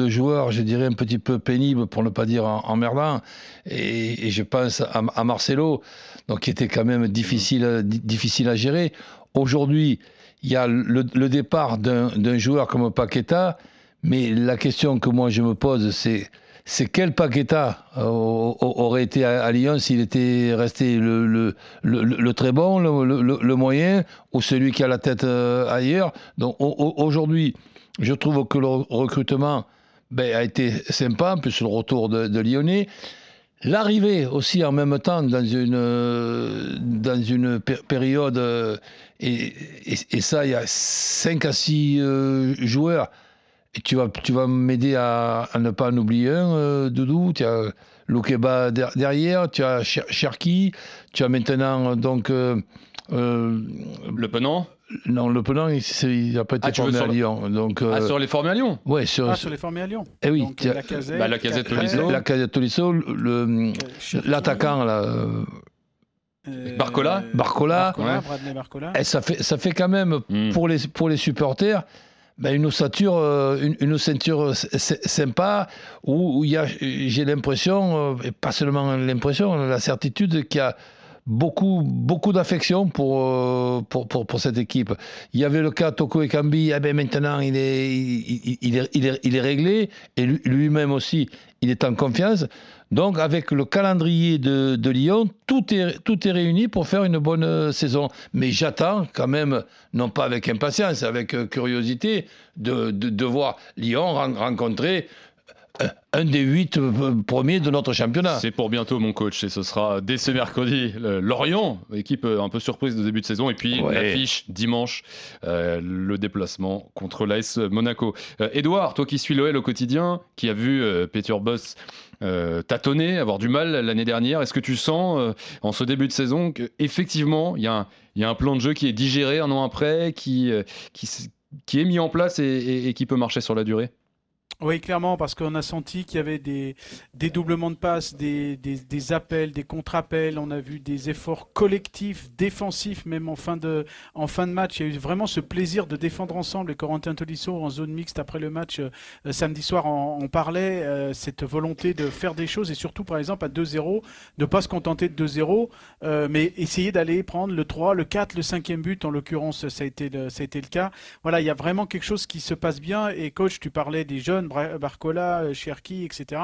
joueurs, 0.09 0.51
je 0.51 0.63
dirais, 0.63 0.85
un 0.85 0.91
petit 0.91 1.17
peu 1.17 1.39
pénibles, 1.39 1.87
pour 1.87 2.03
ne 2.03 2.09
pas 2.09 2.25
dire 2.25 2.43
emmerdants. 2.43 3.21
Et, 3.69 4.27
et 4.27 4.29
je 4.29 4.43
pense 4.43 4.81
à, 4.81 5.23
Marcelo, 5.23 5.81
donc 6.27 6.41
qui 6.41 6.49
était 6.49 6.67
quand 6.67 6.83
même 6.83 7.07
difficile, 7.07 7.83
difficile 7.85 8.49
à 8.49 8.57
gérer. 8.57 8.91
Aujourd'hui, 9.33 9.99
il 10.43 10.51
y 10.51 10.57
a 10.57 10.67
le, 10.67 11.05
le 11.13 11.29
départ 11.29 11.77
d'un 11.77 12.37
joueur 12.37 12.67
comme 12.67 12.91
Paqueta, 12.91 13.57
mais 14.03 14.31
la 14.31 14.57
question 14.57 14.99
que 14.99 15.09
moi 15.09 15.29
je 15.29 15.41
me 15.41 15.55
pose, 15.55 15.91
c'est 15.91 16.29
c'est 16.69 16.87
quel 16.87 17.13
Paqueta 17.13 17.85
euh, 17.97 18.03
au- 18.03 18.57
au- 18.59 18.73
aurait 18.81 19.03
été 19.03 19.23
à, 19.23 19.49
Lyon 19.53 19.79
s'il 19.79 20.01
était 20.01 20.53
resté 20.53 20.97
le, 20.97 21.55
très 22.33 22.51
bon, 22.51 22.77
le, 22.79 23.55
moyen, 23.55 24.03
ou 24.33 24.41
celui 24.41 24.71
qui 24.73 24.83
a 24.83 24.87
la 24.89 24.97
tête 24.97 25.23
euh, 25.23 25.69
ailleurs? 25.69 26.11
Donc 26.37 26.57
au- 26.59 26.75
au- 26.77 27.03
aujourd'hui, 27.05 27.55
je 28.01 28.13
trouve 28.13 28.45
que 28.45 28.57
le 28.57 28.67
recrutement 28.67 29.65
ben, 30.11 30.35
a 30.35 30.43
été 30.43 30.71
sympa, 30.89 31.35
en 31.35 31.37
plus 31.37 31.61
le 31.61 31.67
retour 31.67 32.09
de, 32.09 32.27
de 32.27 32.39
Lyonnais. 32.41 32.87
L'arrivée 33.63 34.25
aussi 34.25 34.63
en 34.65 34.73
même 34.73 34.99
temps 34.99 35.23
dans 35.23 35.43
une, 35.45 35.73
euh, 35.73 36.75
dans 36.79 37.21
une 37.21 37.59
pé- 37.61 37.79
période, 37.87 38.37
et, 39.21 39.53
et- 39.85 39.97
et 40.17 40.21
ça, 40.21 40.45
il 40.45 40.51
y 40.51 40.55
a 40.55 40.63
5 40.65 41.45
à 41.45 41.53
6 41.53 42.01
joueurs. 42.59 43.09
Et 43.77 43.81
tu 43.81 43.95
vas, 43.95 44.07
tu 44.23 44.31
vas 44.31 44.47
m'aider 44.47 44.95
à, 44.95 45.47
à 45.53 45.59
ne 45.59 45.69
pas 45.71 45.89
en 45.91 45.97
oublier 45.97 46.29
un, 46.29 46.51
euh, 46.55 46.89
Doudou? 46.89 47.31
Tu 47.33 47.43
as 47.45 47.71
Loukeba 48.07 48.71
der- 48.71 48.91
derrière, 48.95 49.49
tu 49.51 49.63
as 49.63 49.83
Cher- 49.83 50.05
Cherki, 50.09 50.71
tu 51.13 51.23
as 51.23 51.29
maintenant 51.29 51.95
donc. 51.95 52.29
euh, 52.29 52.55
euh, 53.13 53.59
Le 54.15 54.27
Penant? 54.29 54.67
Non, 55.05 55.27
le 55.27 55.43
Penang, 55.43 55.69
il 56.03 56.33
n'a 56.33 56.45
pas 56.45 56.55
été 56.55 56.69
Ah, 56.69 56.73
formé 56.73 56.97
à 56.97 57.05
le- 57.05 57.11
Lyon. 57.13 57.49
Donc, 57.49 57.81
Ah, 57.83 57.99
sur 58.01 58.17
les 58.19 58.27
formés 58.27 58.49
à 58.51 58.53
Lyon? 58.53 58.79
ouais, 58.85 59.05
sur, 59.05 59.29
Ah, 59.29 59.35
sur 59.35 59.49
les 59.49 59.57
formés 59.57 59.81
à 59.81 59.87
Lyon. 59.87 60.05
eh 60.21 60.29
oui, 60.31 60.39
Donc, 60.39 60.63
la 60.63 60.81
casette, 60.81 61.19
Bah, 61.19 61.27
Tolisso. 61.75 62.09
la 62.09 62.21
Casa 62.21 62.47
Tolisso, 62.47 62.93
l'attaquant, 64.25 64.83
là, 64.85 65.03
Barcola 66.77 67.23
Barcola. 67.33 67.91
Barcola, 67.91 68.21
Barcola. 68.53 68.93
eh, 68.97 69.03
ça, 69.03 69.21
fait, 69.21 69.43
ça 69.43 69.57
fait 69.57 69.71
quand 69.71 69.89
même, 69.89 70.19
Hmm. 70.29 70.51
pour, 70.53 70.69
les, 70.69 70.77
pour 70.93 71.09
les 71.09 71.17
supporters, 71.17 71.83
ben, 72.37 72.53
une 72.55 72.65
ossature, 72.65 73.15
euh, 73.15 73.57
une, 73.61 73.75
une 73.79 73.97
ceinture 73.97 74.51
s- 74.51 74.67
sympa, 75.05 75.67
où 76.03 76.43
il 76.45 76.59
j'ai 77.09 77.25
l'impression, 77.25 78.13
euh, 78.17 78.23
et 78.23 78.31
pas 78.31 78.51
seulement 78.51 78.95
l'impression, 78.95 79.55
la 79.55 79.79
certitude 79.79 80.47
qu'il 80.47 80.59
y 80.59 80.61
a 80.61 80.75
beaucoup, 81.25 81.81
beaucoup 81.83 82.31
d'affection 82.31 82.87
pour, 82.87 83.19
euh, 83.21 83.81
pour, 83.89 84.07
pour, 84.07 84.25
pour 84.25 84.39
cette 84.39 84.57
équipe. 84.57 84.93
Il 85.33 85.39
y 85.39 85.45
avait 85.45 85.61
le 85.61 85.71
cas 85.71 85.91
Toko 85.91 86.21
Ekambi, 86.21 86.71
eh 86.73 86.79
ben 86.79 86.95
maintenant 86.95 87.39
il 87.39 87.57
est, 87.57 87.93
il, 87.95 88.41
il- 88.45 88.57
il 88.61 88.77
est, 89.05 89.19
il, 89.23 89.35
est, 89.35 89.41
réglé, 89.41 89.89
et 90.15 90.25
lui- 90.25 90.41
lui-même 90.45 90.91
aussi, 90.91 91.29
il 91.61 91.69
est 91.69 91.83
en 91.83 91.95
confiance. 91.95 92.45
Donc 92.91 93.19
avec 93.19 93.51
le 93.51 93.65
calendrier 93.65 94.37
de, 94.37 94.89
Lyon, 94.89 95.29
tout 95.45 95.73
est, 95.73 95.99
tout 96.03 96.19
réuni 96.23 96.67
pour 96.67 96.87
faire 96.87 97.03
une 97.03 97.17
bonne 97.17 97.43
euh, 97.43 97.71
saison. 97.71 98.07
Mais 98.33 98.51
j'attends 98.51 99.07
quand 99.13 99.27
même, 99.27 99.63
non 99.93 100.09
pas 100.09 100.25
avec 100.25 100.47
impatience, 100.47 101.03
avec 101.03 101.33
euh, 101.33 101.45
curiosité, 101.45 102.27
de, 102.55 103.25
voir 103.25 103.57
Lyon 103.75 104.13
ren- 104.13 104.33
rencontrer 104.33 105.07
un 106.13 106.25
des 106.25 106.39
huit 106.41 106.77
euh, 106.77 107.13
premiers 107.25 107.59
de 107.59 107.69
notre 107.69 107.93
championnat. 107.93 108.39
C'est 108.39 108.51
pour 108.51 108.69
bientôt, 108.69 108.99
mon 108.99 109.13
coach, 109.13 109.43
et 109.43 109.49
ce 109.49 109.61
sera 109.61 110.01
dès 110.01 110.17
ce 110.17 110.31
mercredi. 110.31 110.93
Lorient, 110.97 111.79
équipe 111.93 112.25
euh, 112.25 112.41
un 112.41 112.49
peu 112.49 112.59
surprise 112.59 112.95
de 112.95 113.03
début 113.03 113.21
de 113.21 113.25
saison, 113.25 113.49
et 113.49 113.53
puis 113.53 113.81
Ouais. 113.81 113.93
l'affiche 113.93 114.45
dimanche, 114.49 115.03
euh, 115.43 115.79
le 115.83 116.17
déplacement 116.17 116.89
contre 116.95 117.25
l'AS 117.25 117.57
Monaco. 117.57 118.15
Euh, 118.41 118.49
Edouard, 118.53 118.93
toi 118.93 119.05
qui 119.05 119.19
suis 119.19 119.35
l'OL 119.35 119.55
au 119.55 119.61
quotidien, 119.61 120.21
qui 120.35 120.49
a 120.49 120.53
vu 120.53 120.81
euh, 120.81 121.05
Peter 121.07 121.35
Boss 121.39 121.75
tâtonner, 122.67 123.17
avoir 123.19 123.37
du 123.37 123.47
mal 123.47 123.71
l'année 123.85 124.05
dernière, 124.05 124.41
est-ce 124.41 124.53
que 124.53 124.59
tu 124.59 124.75
sens 124.75 125.35
en 125.61 125.71
ce 125.71 125.83
début 125.83 126.07
de 126.07 126.11
saison 126.11 126.51
qu'effectivement, 126.51 127.55
il 127.55 127.63
y, 127.63 127.67
a 127.67 127.73
un- 127.73 127.87
il 128.15 128.21
y 128.23 128.25
a 128.25 128.29
un 128.29 128.33
plan 128.35 128.55
de 128.55 128.61
jeu 128.61 128.73
qui 128.73 128.87
est 128.87 128.93
digéré 128.93 129.37
un 129.39 129.51
an 129.51 129.63
après, 129.63 130.13
qui, 130.13 130.51
qui, 130.93 131.05
s- 131.05 131.29
qui 131.67 131.79
est 131.79 131.85
mis 131.85 131.99
en 131.99 132.09
place 132.09 132.39
et, 132.39 132.43
et- 132.43 132.87
et 132.87 132.93
qui 132.95 133.05
peut 133.05 133.17
marcher 133.17 133.39
sur 133.41 133.53
la 133.53 133.63
durée? 133.63 133.91
Oui, 134.59 134.81
clairement, 134.81 135.17
parce 135.17 135.35
qu'on 135.35 135.53
a 135.53 135.61
senti 135.61 136.03
qu'il 136.03 136.17
y 136.17 136.19
avait 136.19 136.39
des 136.39 136.75
dédoublements 137.13 137.69
de 137.69 137.75
passes, 137.75 138.15
des, 138.15 138.57
des, 138.57 138.77
des 138.79 139.13
appels, 139.13 139.51
des 139.51 139.63
contre-appels. 139.63 140.39
On 140.39 140.49
a 140.49 140.59
vu 140.59 140.79
des 140.79 141.11
efforts 141.11 141.53
collectifs, 141.53 142.31
défensifs, 142.35 143.05
même 143.05 143.29
en 143.29 143.35
fin 143.35 143.55
de, 143.55 143.85
en 144.15 144.25
fin 144.25 144.47
de 144.47 144.51
match. 144.53 144.79
Il 144.79 144.87
y 144.87 144.89
a 144.91 144.95
eu 144.95 144.97
vraiment 144.97 145.27
ce 145.27 145.41
plaisir 145.41 145.85
de 145.85 145.95
défendre 145.95 146.35
ensemble. 146.35 146.71
Et 146.71 146.75
Corentin 146.75 147.13
Tolisso, 147.13 147.53
en 147.55 147.69
zone 147.69 147.91
mixte 147.93 148.17
après 148.17 148.39
le 148.39 148.49
match 148.49 148.79
euh, 148.79 148.89
samedi 149.31 149.61
soir, 149.61 149.85
en, 149.85 150.17
en 150.23 150.27
parlait. 150.27 150.81
euh, 150.83 151.13
cette 151.13 151.43
volonté 151.43 151.93
de 151.93 152.09
faire 152.09 152.33
des 152.33 152.47
choses 152.47 152.71
et 152.71 152.75
surtout, 152.75 153.03
par 153.03 153.19
exemple, 153.19 153.45
à 153.45 153.49
2-0, 153.49 154.01
ne 154.39 154.45
pas 154.45 154.63
se 154.63 154.67
contenter 154.67 155.07
de 155.07 155.13
2-0, 155.27 155.69
euh, 156.03 156.27
mais 156.31 156.53
essayer 156.57 156.91
d'aller 156.91 157.21
prendre 157.21 157.53
le 157.53 157.63
3, 157.63 157.93
le 157.93 158.05
4, 158.05 158.33
le 158.33 158.41
5e 158.41 158.81
but. 158.81 159.05
En 159.05 159.11
l'occurrence, 159.11 159.59
ça, 159.61 159.69
ça 159.69 159.83
a 159.83 159.87
été 159.87 160.09
le 160.61 160.67
cas. 160.67 160.89
Voilà, 161.21 161.41
il 161.41 161.45
y 161.45 161.49
a 161.51 161.53
vraiment 161.53 161.85
quelque 161.85 162.05
chose 162.05 162.25
qui 162.25 162.39
se 162.39 162.55
passe 162.55 162.81
bien. 162.81 163.09
Et 163.09 163.29
coach, 163.29 163.59
tu 163.59 163.69
parlais 163.69 164.03
des 164.03 164.17
jeunes, 164.19 164.36
Barcola, 164.41 165.43
euh, 165.43 165.53
Cherki, 165.53 166.03
etc. 166.03 166.41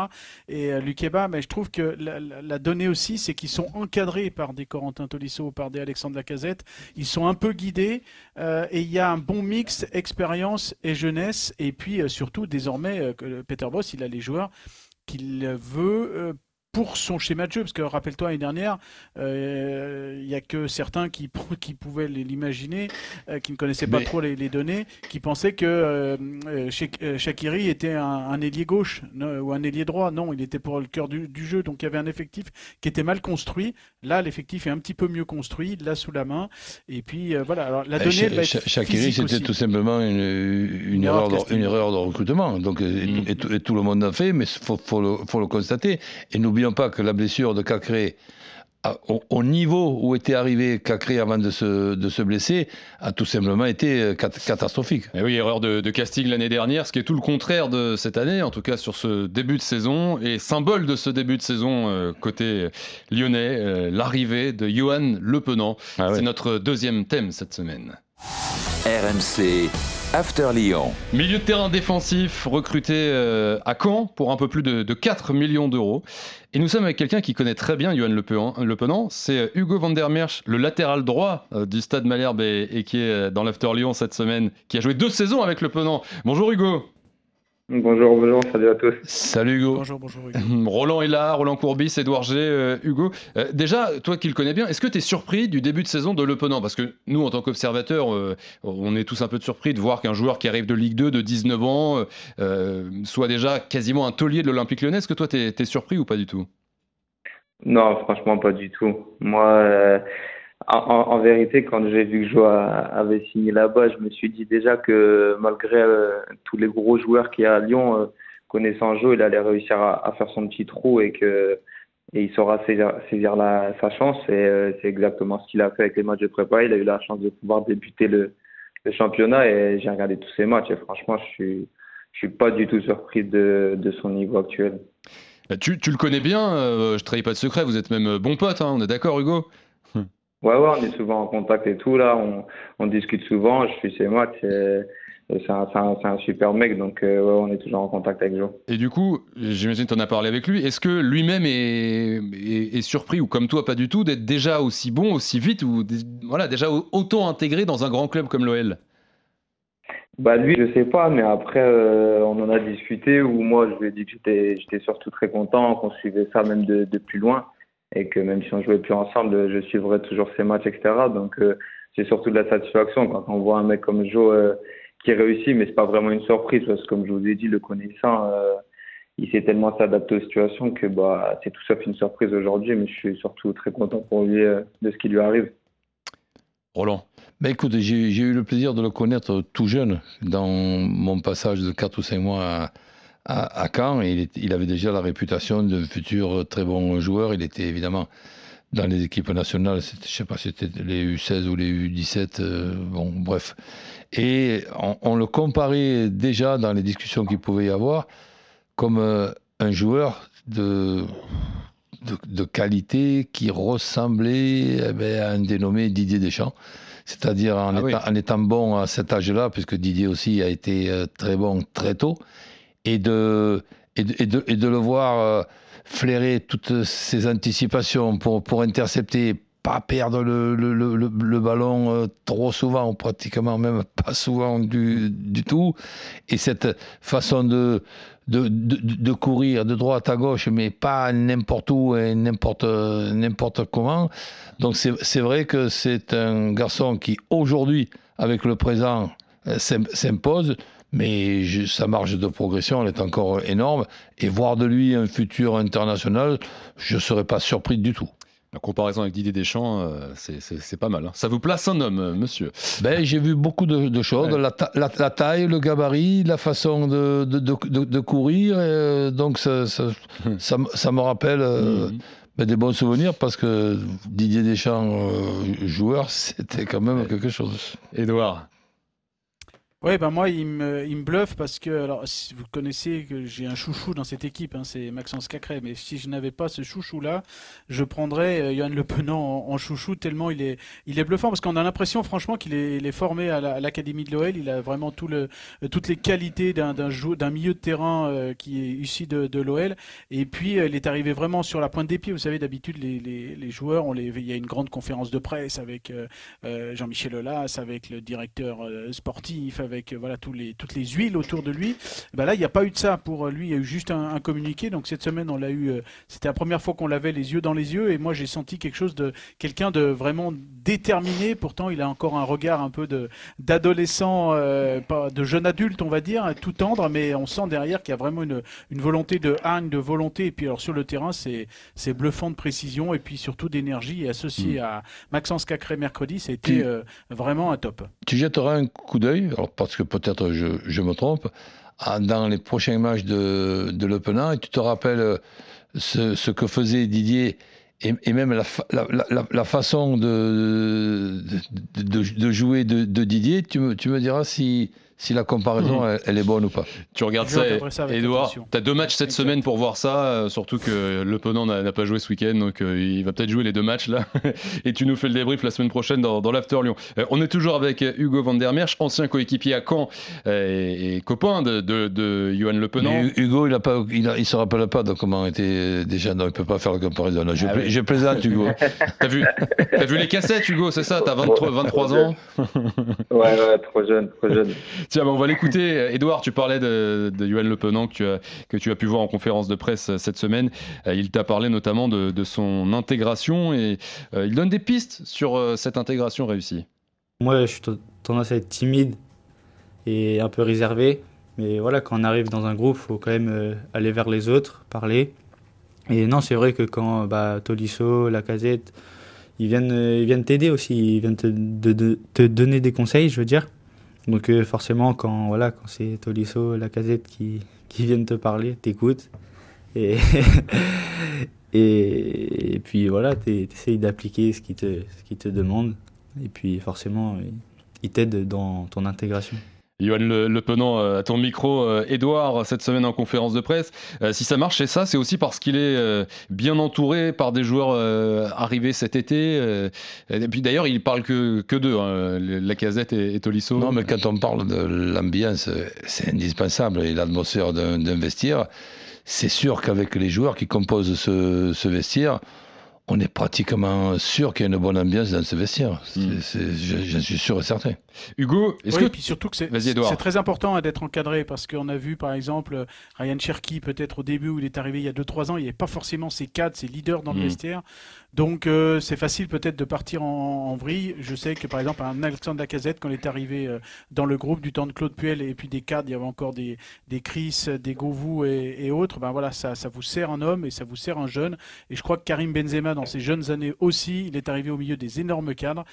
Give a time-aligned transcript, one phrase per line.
[0.47, 4.53] Et euh, Lukeba, mais je trouve que la, donnée aussi, c'est qu'ils sont encadrés par
[4.53, 6.63] des Corentin Tolisso ou par des Alexandre Lacazette.
[6.95, 8.03] Ils sont un peu guidés
[8.37, 11.53] euh, et il y a un bon mix expérience et jeunesse.
[11.59, 13.13] Et puis surtout, désormais,
[13.47, 14.49] Peter Boss, il a les joueurs
[15.05, 16.35] qu'il veut.
[16.75, 18.77] Euh, pour son schéma de jeu, parce que rappelle-toi l'année dernière,
[19.17, 22.87] euh, il y a que certains qui, qui pouvaient l'imaginer,
[23.29, 26.69] euh, qui ne connaissaient pas Mais- trop les, les données, qui pensaient que euh, euh,
[26.71, 30.11] Shak- euh, Shaqiri était un, un ailier gauche non, ou un ailier droit.
[30.11, 32.45] Non, il était pour le cœur du, du jeu, donc il y avait un effectif
[32.81, 33.73] qui était mal construit.
[34.01, 36.49] Là, l'effectif est un petit peu mieux construit, là sous la main.
[36.89, 40.19] Et puis euh, voilà, alors la donnée, elle va être physique c'était tout simplement une,
[40.19, 42.59] une, Une erreur, de une erreur de recrutement.
[42.59, 45.17] Donc, et, et tout, et tout le monde l'a fait, mais il faut, faut le,
[45.27, 45.99] faut le constater.
[46.31, 48.15] Et n'oublions pas que la blessure de Cacré,
[49.07, 52.67] au, au niveau où était arrivé Cacré avant de se, de se blesser,
[52.99, 55.05] a tout simplement été euh, cat- catastrophique.
[55.13, 57.95] Eh oui, erreur de, de casting l'année dernière, ce qui est tout le contraire de
[57.95, 60.19] cette année, en tout cas sur ce début de saison.
[60.19, 62.67] Et symbole de ce début de saison euh, côté
[63.09, 65.77] lyonnais, euh, l'arrivée de Johan Le Penant.
[65.97, 66.15] Ah ouais.
[66.15, 67.97] C'est notre deuxième thème cette semaine.
[68.85, 69.69] RMC
[70.15, 70.91] After Lyon.
[71.11, 75.33] Milieu de terrain défensif recruté euh, à Caen pour un peu plus de, de 4
[75.33, 76.03] millions d'euros.
[76.53, 79.07] Et nous sommes avec quelqu'un qui connaît très bien Johan Le Penant.
[79.09, 82.99] C'est euh, Hugo van der Merch, le latéral droit euh, du Stade Malherbe et, qui
[82.99, 86.03] est dans l'After Lyon cette semaine, qui a joué deux saisons avec Le Penant.
[86.25, 86.85] Bonjour Hugo.
[87.75, 88.93] Bonjour, bonjour, salut à tous.
[89.01, 89.75] Salut Hugo.
[89.77, 90.29] Bonjour, bonjour.
[90.29, 90.39] Hugo.
[90.69, 93.11] Roland est là, Roland Courbis, Edouard G, euh, Hugo.
[93.35, 95.87] Euh, déjà, toi qui le connais bien, est-ce que tu es surpris du début de
[95.87, 99.27] saison de Le Penant Parce que nous, en tant qu'observateurs, euh, on est tous un
[99.27, 102.03] peu surpris de voir qu'un joueur qui arrive de Ligue 2 de 19 ans euh,
[102.39, 104.97] euh, soit déjà quasiment un taulier de l'Olympique lyonnais.
[104.97, 106.45] Est-ce que toi, tu es, surpris ou pas du tout?
[107.65, 108.97] Non, franchement, pas du tout.
[109.19, 109.99] Moi, euh,
[110.67, 114.45] en, vérité, quand j'ai vu que Joe a- avait signé là-bas, je me suis dit
[114.45, 118.05] déjà que malgré euh, tous les gros joueurs qu'il y a à Lyon, euh,
[118.47, 121.59] connaissant Joe, il allait réussir à, faire son petit trou et que
[122.13, 122.93] il saura saisir,
[123.81, 124.17] sa chance.
[124.29, 126.63] Et euh, c'est exactement ce qu'il a fait avec les matchs de prépa.
[126.63, 128.33] Il a eu la chance de pouvoir débuter le,
[128.91, 130.69] championnat et j'ai regardé tous ses matchs.
[130.69, 131.67] Et franchement, je suis,
[132.11, 134.79] suis pas du tout surpris de, son niveau actuel.
[135.49, 136.55] Bah, tu, tu le connais bien,
[136.97, 139.45] je trahis pas de secret, vous êtes même bons potes, hein, on est d'accord Hugo?
[140.43, 142.43] Ouais, ouais, on est souvent en contact et tout, là, on,
[142.79, 144.81] on discute souvent, je suis et,
[145.29, 145.67] et c'est un,
[146.01, 148.49] c'est un, super mec, donc euh, ouais, on est toujours en contact avec Joe.
[148.67, 150.65] Et du coup, j'imagine que tu en as parlé avec lui.
[150.65, 154.59] Est-ce que lui-même est, est- est surpris, ou comme toi, pas du tout, d'être déjà
[154.59, 155.83] aussi bon, aussi vite, ou
[156.27, 158.77] voilà, déjà au- autant intégré dans un grand club comme l'OL
[160.19, 163.75] Bah lui, je sais pas, mais après, euh, on en a discuté, où moi, je
[163.79, 166.97] lui ai dit que j'étais j'étais surtout très content, qu'on suivait ça même de, de
[166.97, 167.45] plus loin,
[167.95, 170.93] et que même si on jouait plus ensemble, je suivrais toujours ses matchs, etc.
[171.13, 171.57] Donc euh,
[171.95, 174.53] c'est surtout de la satisfaction quand on voit un mec comme Joe euh,
[175.03, 177.47] qui réussit, mais c'est pas vraiment une surprise, parce que comme je vous ai dit,
[177.47, 178.53] le connaissant, euh,
[179.17, 182.87] il s'est tellement s'adapter aux situations que bah, c'est tout sauf une surprise aujourd'hui, mais
[182.87, 185.51] je suis surtout très content pour lui euh, de ce qui lui arrive.
[186.73, 187.05] Roland
[187.39, 191.59] Ben écoute, j'ai j'ai eu le plaisir de le connaître tout jeune dans mon passage
[191.61, 192.71] de 4 ou 5 mois à,
[193.25, 194.01] à, à Caen.
[194.01, 197.33] Il, il avait déjà la réputation de futur très bon joueur.
[197.33, 198.07] Il était évidemment
[198.73, 202.73] dans les équipes nationales, je sais pas si c'était les U16 ou les U17, euh,
[202.75, 203.55] bon bref.
[204.11, 208.07] Et on, on le comparait déjà dans les discussions qu'il pouvait y avoir
[208.75, 211.03] comme euh, un joueur de,
[212.01, 216.53] de, de qualité qui ressemblait eh ben, à un dénommé Didier Deschamps.
[217.05, 217.93] C'est-à-dire en, Ah oui.
[217.93, 221.93] en étant bon à cet âge-là, puisque Didier aussi a été euh, très bon très
[221.95, 222.17] tôt,
[222.85, 223.63] et de,
[223.95, 225.43] et de, et de, le voir euh,
[225.85, 232.07] flairer toutes ses anticipations pour, pour intercepter, pas perdre le, le, le, le- ballon euh,
[232.25, 235.73] trop souvent, ou pratiquement même pas souvent du, du tout,
[236.29, 236.67] et cette
[237.01, 237.81] façon de,
[238.27, 244.09] de, de, courir de droite à gauche, mais pas n'importe où et n'importe comment.
[244.59, 249.11] Donc c'est vrai que c'est un garçon qui aujourd'hui, avec le présent,
[249.47, 250.55] euh, s'im- s'impose,
[250.93, 253.85] mais je- sa marge de progression elle est encore énorme.
[254.19, 256.39] Et voir de lui un futur international,
[256.77, 258.09] je ne serais pas surpris du tout.
[258.53, 261.07] La comparaison avec Didier Deschamps, euh, c'est pas mal.
[261.07, 261.11] Hein.
[261.15, 262.51] Ça vous place un homme, euh, monsieur.
[262.83, 264.29] Ben, J'ai vu beaucoup de, choses.
[264.75, 269.11] La, taille, le gabarit, la façon de, de, courir.
[269.11, 269.85] donc ça, ça,
[270.37, 271.97] ça, me rappelle mhm.
[272.37, 275.09] ben, des bons souvenirs parce que Didier Deschamps,
[275.65, 277.73] joueur, c'était quand même quelque chose.
[277.95, 278.47] Édouard
[279.83, 283.25] Ouais, ben moi, il me, il me bluffe parce que, alors, si vous connaissez que
[283.25, 286.47] j'ai un chouchou dans cette équipe, hein, c'est Maxence Cacré, mais si je n'avais pas
[286.47, 287.21] ce chouchou-là,
[287.67, 291.41] je prendrais euh, Johan Le Penant en, chouchou tellement il est, il est bluffant parce
[291.41, 294.37] qu'on a l'impression, franchement, qu'il est, il est formé à l'Académie de l'OL.
[294.37, 295.27] Il a vraiment tout le,
[295.63, 299.27] euh, toutes les qualités d'un, d'un, d'un milieu de terrain euh, qui est issu de,
[299.27, 299.75] de l'OL.
[300.11, 302.13] Et puis, il est arrivé vraiment sur la pointe des pieds.
[302.13, 305.11] Vous savez, d'habitude, les, les, les joueurs, on les, il y a une grande conférence
[305.11, 305.91] de presse avec
[306.43, 308.59] Jean-Michel Aulas, avec le directeur
[308.91, 311.75] sportif, avec voilà tous les, toutes les huiles autour de lui.
[312.13, 313.47] Ben là, il n'y a pas eu de ça pour lui.
[313.47, 314.69] Il y a eu juste un, communiqué.
[314.69, 315.69] Donc cette semaine, on l'a eu.
[315.69, 317.91] Euh, c'était la première fois qu'on l'avait les yeux dans les yeux.
[317.91, 321.35] Et moi, j'ai senti quelque chose de quelqu'un de vraiment déterminé.
[321.35, 324.79] Pourtant, il a encore un regard un peu de d'adolescent, euh,
[325.13, 326.87] de jeune adulte, on va dire, tout tendre.
[326.89, 330.27] Mais on sent derrière qu'il y a vraiment une, une volonté de haine, de volonté.
[330.27, 334.05] Et puis alors sur le terrain, c'est c'est bluffant de précision et puis surtout d'énergie.
[334.05, 334.63] Et associé mm.
[334.63, 337.83] à Maxence Cacré mercredi, c'était euh, vraiment un top.
[338.05, 339.29] Tu jetteras un coup d'œil?
[339.63, 341.27] Parce que peut-être je, me trompe,
[341.99, 345.19] dans les prochains matchs de, de l'Open et tu te rappelles
[345.75, 347.37] ce, que faisait Didier
[347.81, 351.21] et, même la, façon de,
[351.75, 355.99] de, jouer de, Didier, tu me, tu me diras si, si la comparaison, mhm.
[356.05, 356.65] elle, est bonne ou pas.
[356.93, 357.43] Tu regardes ça,
[357.89, 358.31] Edouard.
[358.31, 361.85] Tu as deux matchs cette semaine pour voir ça, euh, surtout que l'opponent n'a pas
[361.85, 364.05] joué ce week-end, donc euh, il va peut-être jouer les deux matchs là.
[364.65, 366.75] et tu nous fais le débrief la semaine prochaine dans, dans l'After Lyon.
[366.97, 369.89] Euh, on est toujours avec Hugo Van der Merch, ancien coéquipier à Caen
[370.25, 373.03] et, copain de, de, Johan Le Penant.
[373.17, 376.45] Hugo, il ne il, il se rappelle pas de comment était déjà, non, il peut
[376.45, 377.25] pas faire la comparaison.
[377.33, 378.47] Je, ah je plaisante, Hugo.
[378.99, 379.25] t'as vu,
[379.71, 381.01] as vu les cassettes, Hugo, c'est ça?
[381.03, 382.15] T'as 23, 23 ans?
[383.11, 384.53] Ouais, ouais, trop jeune, trop jeune.
[384.93, 385.91] Tiens, on va l'écouter.
[385.91, 388.19] Edouard, tu parlais de, de Le Penant que
[388.59, 390.51] tu, as, pu voir en conférence de presse euh, cette semaine.
[390.85, 393.79] Euh, il t'a parlé notamment de, son intégration et
[394.13, 396.67] euh, il donne des pistes sur cette intégration réussie.
[397.21, 397.61] Moi, je suis
[398.03, 398.93] tendance à être timide
[399.87, 401.01] et un peu réservé.
[401.39, 404.29] Mais voilà, quand on arrive dans un groupe, il faut quand même aller vers les
[404.29, 405.11] autres, parler.
[405.89, 408.71] Et non, c'est vrai que quand bah, Tolisso, Lacazette,
[409.39, 413.47] ils viennent ils viennent t'aider aussi, ils viennent te donner des conseils, je veux dire.
[414.07, 418.55] Donc euh, forcément, quand, voilà, quand c'est Tolisso, la casette qui, qui viennent te parler,
[418.55, 419.09] t'écoutes.
[419.75, 419.97] Et,
[421.53, 425.75] et, puis voilà, tu essayes d'appliquer ce qu'ils te, ce qui te demandent.
[426.23, 427.17] Et puis forcément,
[427.81, 429.37] ils t'aident dans ton intégration.
[429.79, 433.71] Johan Le, Penant euh, à ton micro, Edouard, euh, cette semaine en conférence de presse.
[434.01, 437.43] Euh, si ça marche, c'est ça, c'est aussi parce qu'il est bien entouré par des
[437.43, 437.73] joueurs
[438.35, 439.37] arrivés cet été.
[440.09, 443.57] et puis d'ailleurs, il parle que, que d'eux, hein, la casette et, Tolisso.
[443.57, 445.49] Non, mais quand on parle de l'ambiance,
[445.85, 446.83] c'est indispensable.
[446.83, 448.45] Et l'atmosphère d'un vestiaire,
[449.05, 452.19] c'est sûr qu'avec les joueurs qui composent ce, ce vestiaire,
[452.87, 455.81] on est pratiquement sûr qu'il y a une bonne ambiance dans ce vestiaire.
[455.95, 456.19] Hmm.
[456.19, 457.73] J'en suis sûr et certain.
[458.17, 458.85] Hugo, est-ce que.
[458.85, 462.65] puis surtout que c'est très important hein, d'être encadré parce qu'on a vu par exemple
[462.97, 465.41] Ryan Cherky, peut-être au début où il est arrivé il y a 2-3 ans, il
[465.41, 467.23] n'y avait pas forcément ses cadres, ses leaders dans le hmm.
[467.23, 467.61] vestiaire.
[468.13, 470.95] Donc euh, c'est facile peut-être de partir en, vrille.
[470.99, 474.17] Je sais que par exemple un Alexandre Lacazette, quand il est arrivé euh, dans le
[474.17, 476.57] groupe du temps de Claude Puel et puis des cadres, il y avait encore des,
[476.87, 478.99] des Chris, des Govou et, autres.
[478.99, 481.37] Ben voilà, ça, ça vous sert un homme et ça vous sert un jeune.
[481.71, 484.57] Et je crois que Karim Benzema, dans ses jeunes années aussi, il est arrivé au
[484.57, 485.65] milieu des énormes cadres.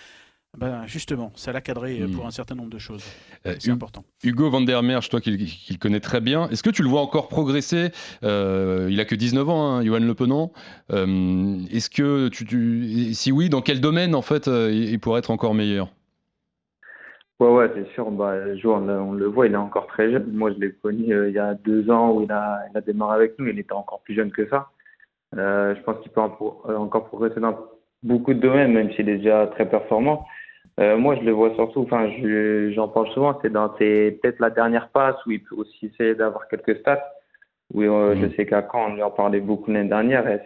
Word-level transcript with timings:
Ben 0.58 0.84
justement, 0.86 1.30
ça 1.36 1.52
l'a 1.52 1.60
cadré 1.60 2.00
hmm. 2.00 2.10
pour 2.10 2.26
un 2.26 2.32
certain 2.32 2.56
nombre 2.56 2.70
de 2.70 2.78
choses. 2.78 3.04
Euh, 3.46 3.54
c'est 3.60 3.70
important. 3.70 4.04
Hugo 4.24 4.50
Van 4.50 4.60
der 4.60 4.82
Merch, 4.82 5.08
toi 5.08 5.20
qui, 5.20 5.30
le 5.30 5.78
connais 5.78 6.00
très 6.00 6.20
bien, 6.20 6.48
est-ce 6.48 6.64
que 6.64 6.70
tu 6.70 6.82
le 6.82 6.88
vois 6.88 7.00
encore 7.00 7.28
progresser 7.28 7.90
euh, 8.24 8.88
Il 8.90 8.98
a 8.98 9.04
que 9.04 9.14
19 9.14 9.48
ans, 9.48 9.76
hein, 9.76 9.84
Johan 9.84 10.00
Le 10.00 10.14
Penant. 10.14 10.50
Euh, 10.92 11.56
est-ce 11.72 11.88
que 11.88 12.28
tu, 12.28 13.14
si 13.14 13.30
oui, 13.30 13.48
dans 13.48 13.60
quel 13.60 13.80
domaine 13.80 14.14
en 14.16 14.22
fait 14.22 14.48
il 14.48 14.98
pourrait 14.98 15.20
être 15.20 15.30
encore 15.30 15.54
meilleur? 15.54 15.92
Ouais, 17.38 17.48
ouais, 17.48 17.70
c'est 17.74 17.88
sûr. 17.94 18.10
Bah, 18.10 18.34
on, 18.64 19.12
le 19.12 19.26
voit, 19.26 19.46
il 19.46 19.52
est 19.52 19.56
encore 19.56 19.86
très 19.86 20.10
jeune. 20.10 20.32
Moi, 20.32 20.52
je 20.52 20.58
l'ai 20.58 20.72
connu 20.72 21.28
il 21.28 21.32
y 21.32 21.38
a 21.38 21.54
deux 21.54 21.88
ans 21.90 22.10
où 22.10 22.22
il 22.22 22.32
a, 22.32 22.64
il 22.70 22.76
a 22.76 22.80
démarré 22.80 23.14
avec 23.14 23.38
nous. 23.38 23.46
Il 23.46 23.58
était 23.58 23.72
encore 23.72 24.02
plus 24.02 24.14
jeune 24.14 24.32
que 24.32 24.48
ça. 24.48 24.68
je 25.32 25.80
pense 25.82 26.00
qu'il 26.02 26.10
peut 26.10 26.20
encore 26.20 27.06
progresser 27.06 27.38
dans 27.38 27.56
beaucoup 28.02 28.34
de 28.34 28.40
domaines, 28.40 28.72
même 28.72 28.92
s'il 28.92 29.08
est 29.08 29.18
déjà 29.18 29.46
très 29.46 29.68
performant. 29.68 30.26
Euh, 30.80 30.96
moi, 30.96 31.14
je 31.16 31.22
le 31.22 31.32
vois 31.32 31.54
surtout, 31.54 31.80
enfin, 31.80 32.08
j'en 32.74 32.88
parle 32.88 33.08
souvent, 33.10 33.38
c'est 33.42 33.52
dans 33.52 33.68
peut-être 33.68 34.40
la 34.40 34.50
dernière 34.50 34.88
passe 34.88 35.16
où 35.26 35.30
il 35.30 35.42
peut 35.42 35.56
aussi 35.56 35.86
essayer 35.86 36.14
d'avoir 36.14 36.48
quelques 36.48 36.78
stats. 36.78 37.04
Oui, 37.74 37.86
euh, 37.86 38.16
je 38.16 38.26
mm. 38.26 38.32
sais 38.34 38.46
qu'à 38.46 38.66
Caen, 38.70 38.90
on 38.90 38.94
lui 38.94 39.02
en 39.02 39.10
parlait 39.10 39.40
beaucoup 39.40 39.70
l'année 39.70 39.88
dernière, 39.88 40.26
et 40.26 40.40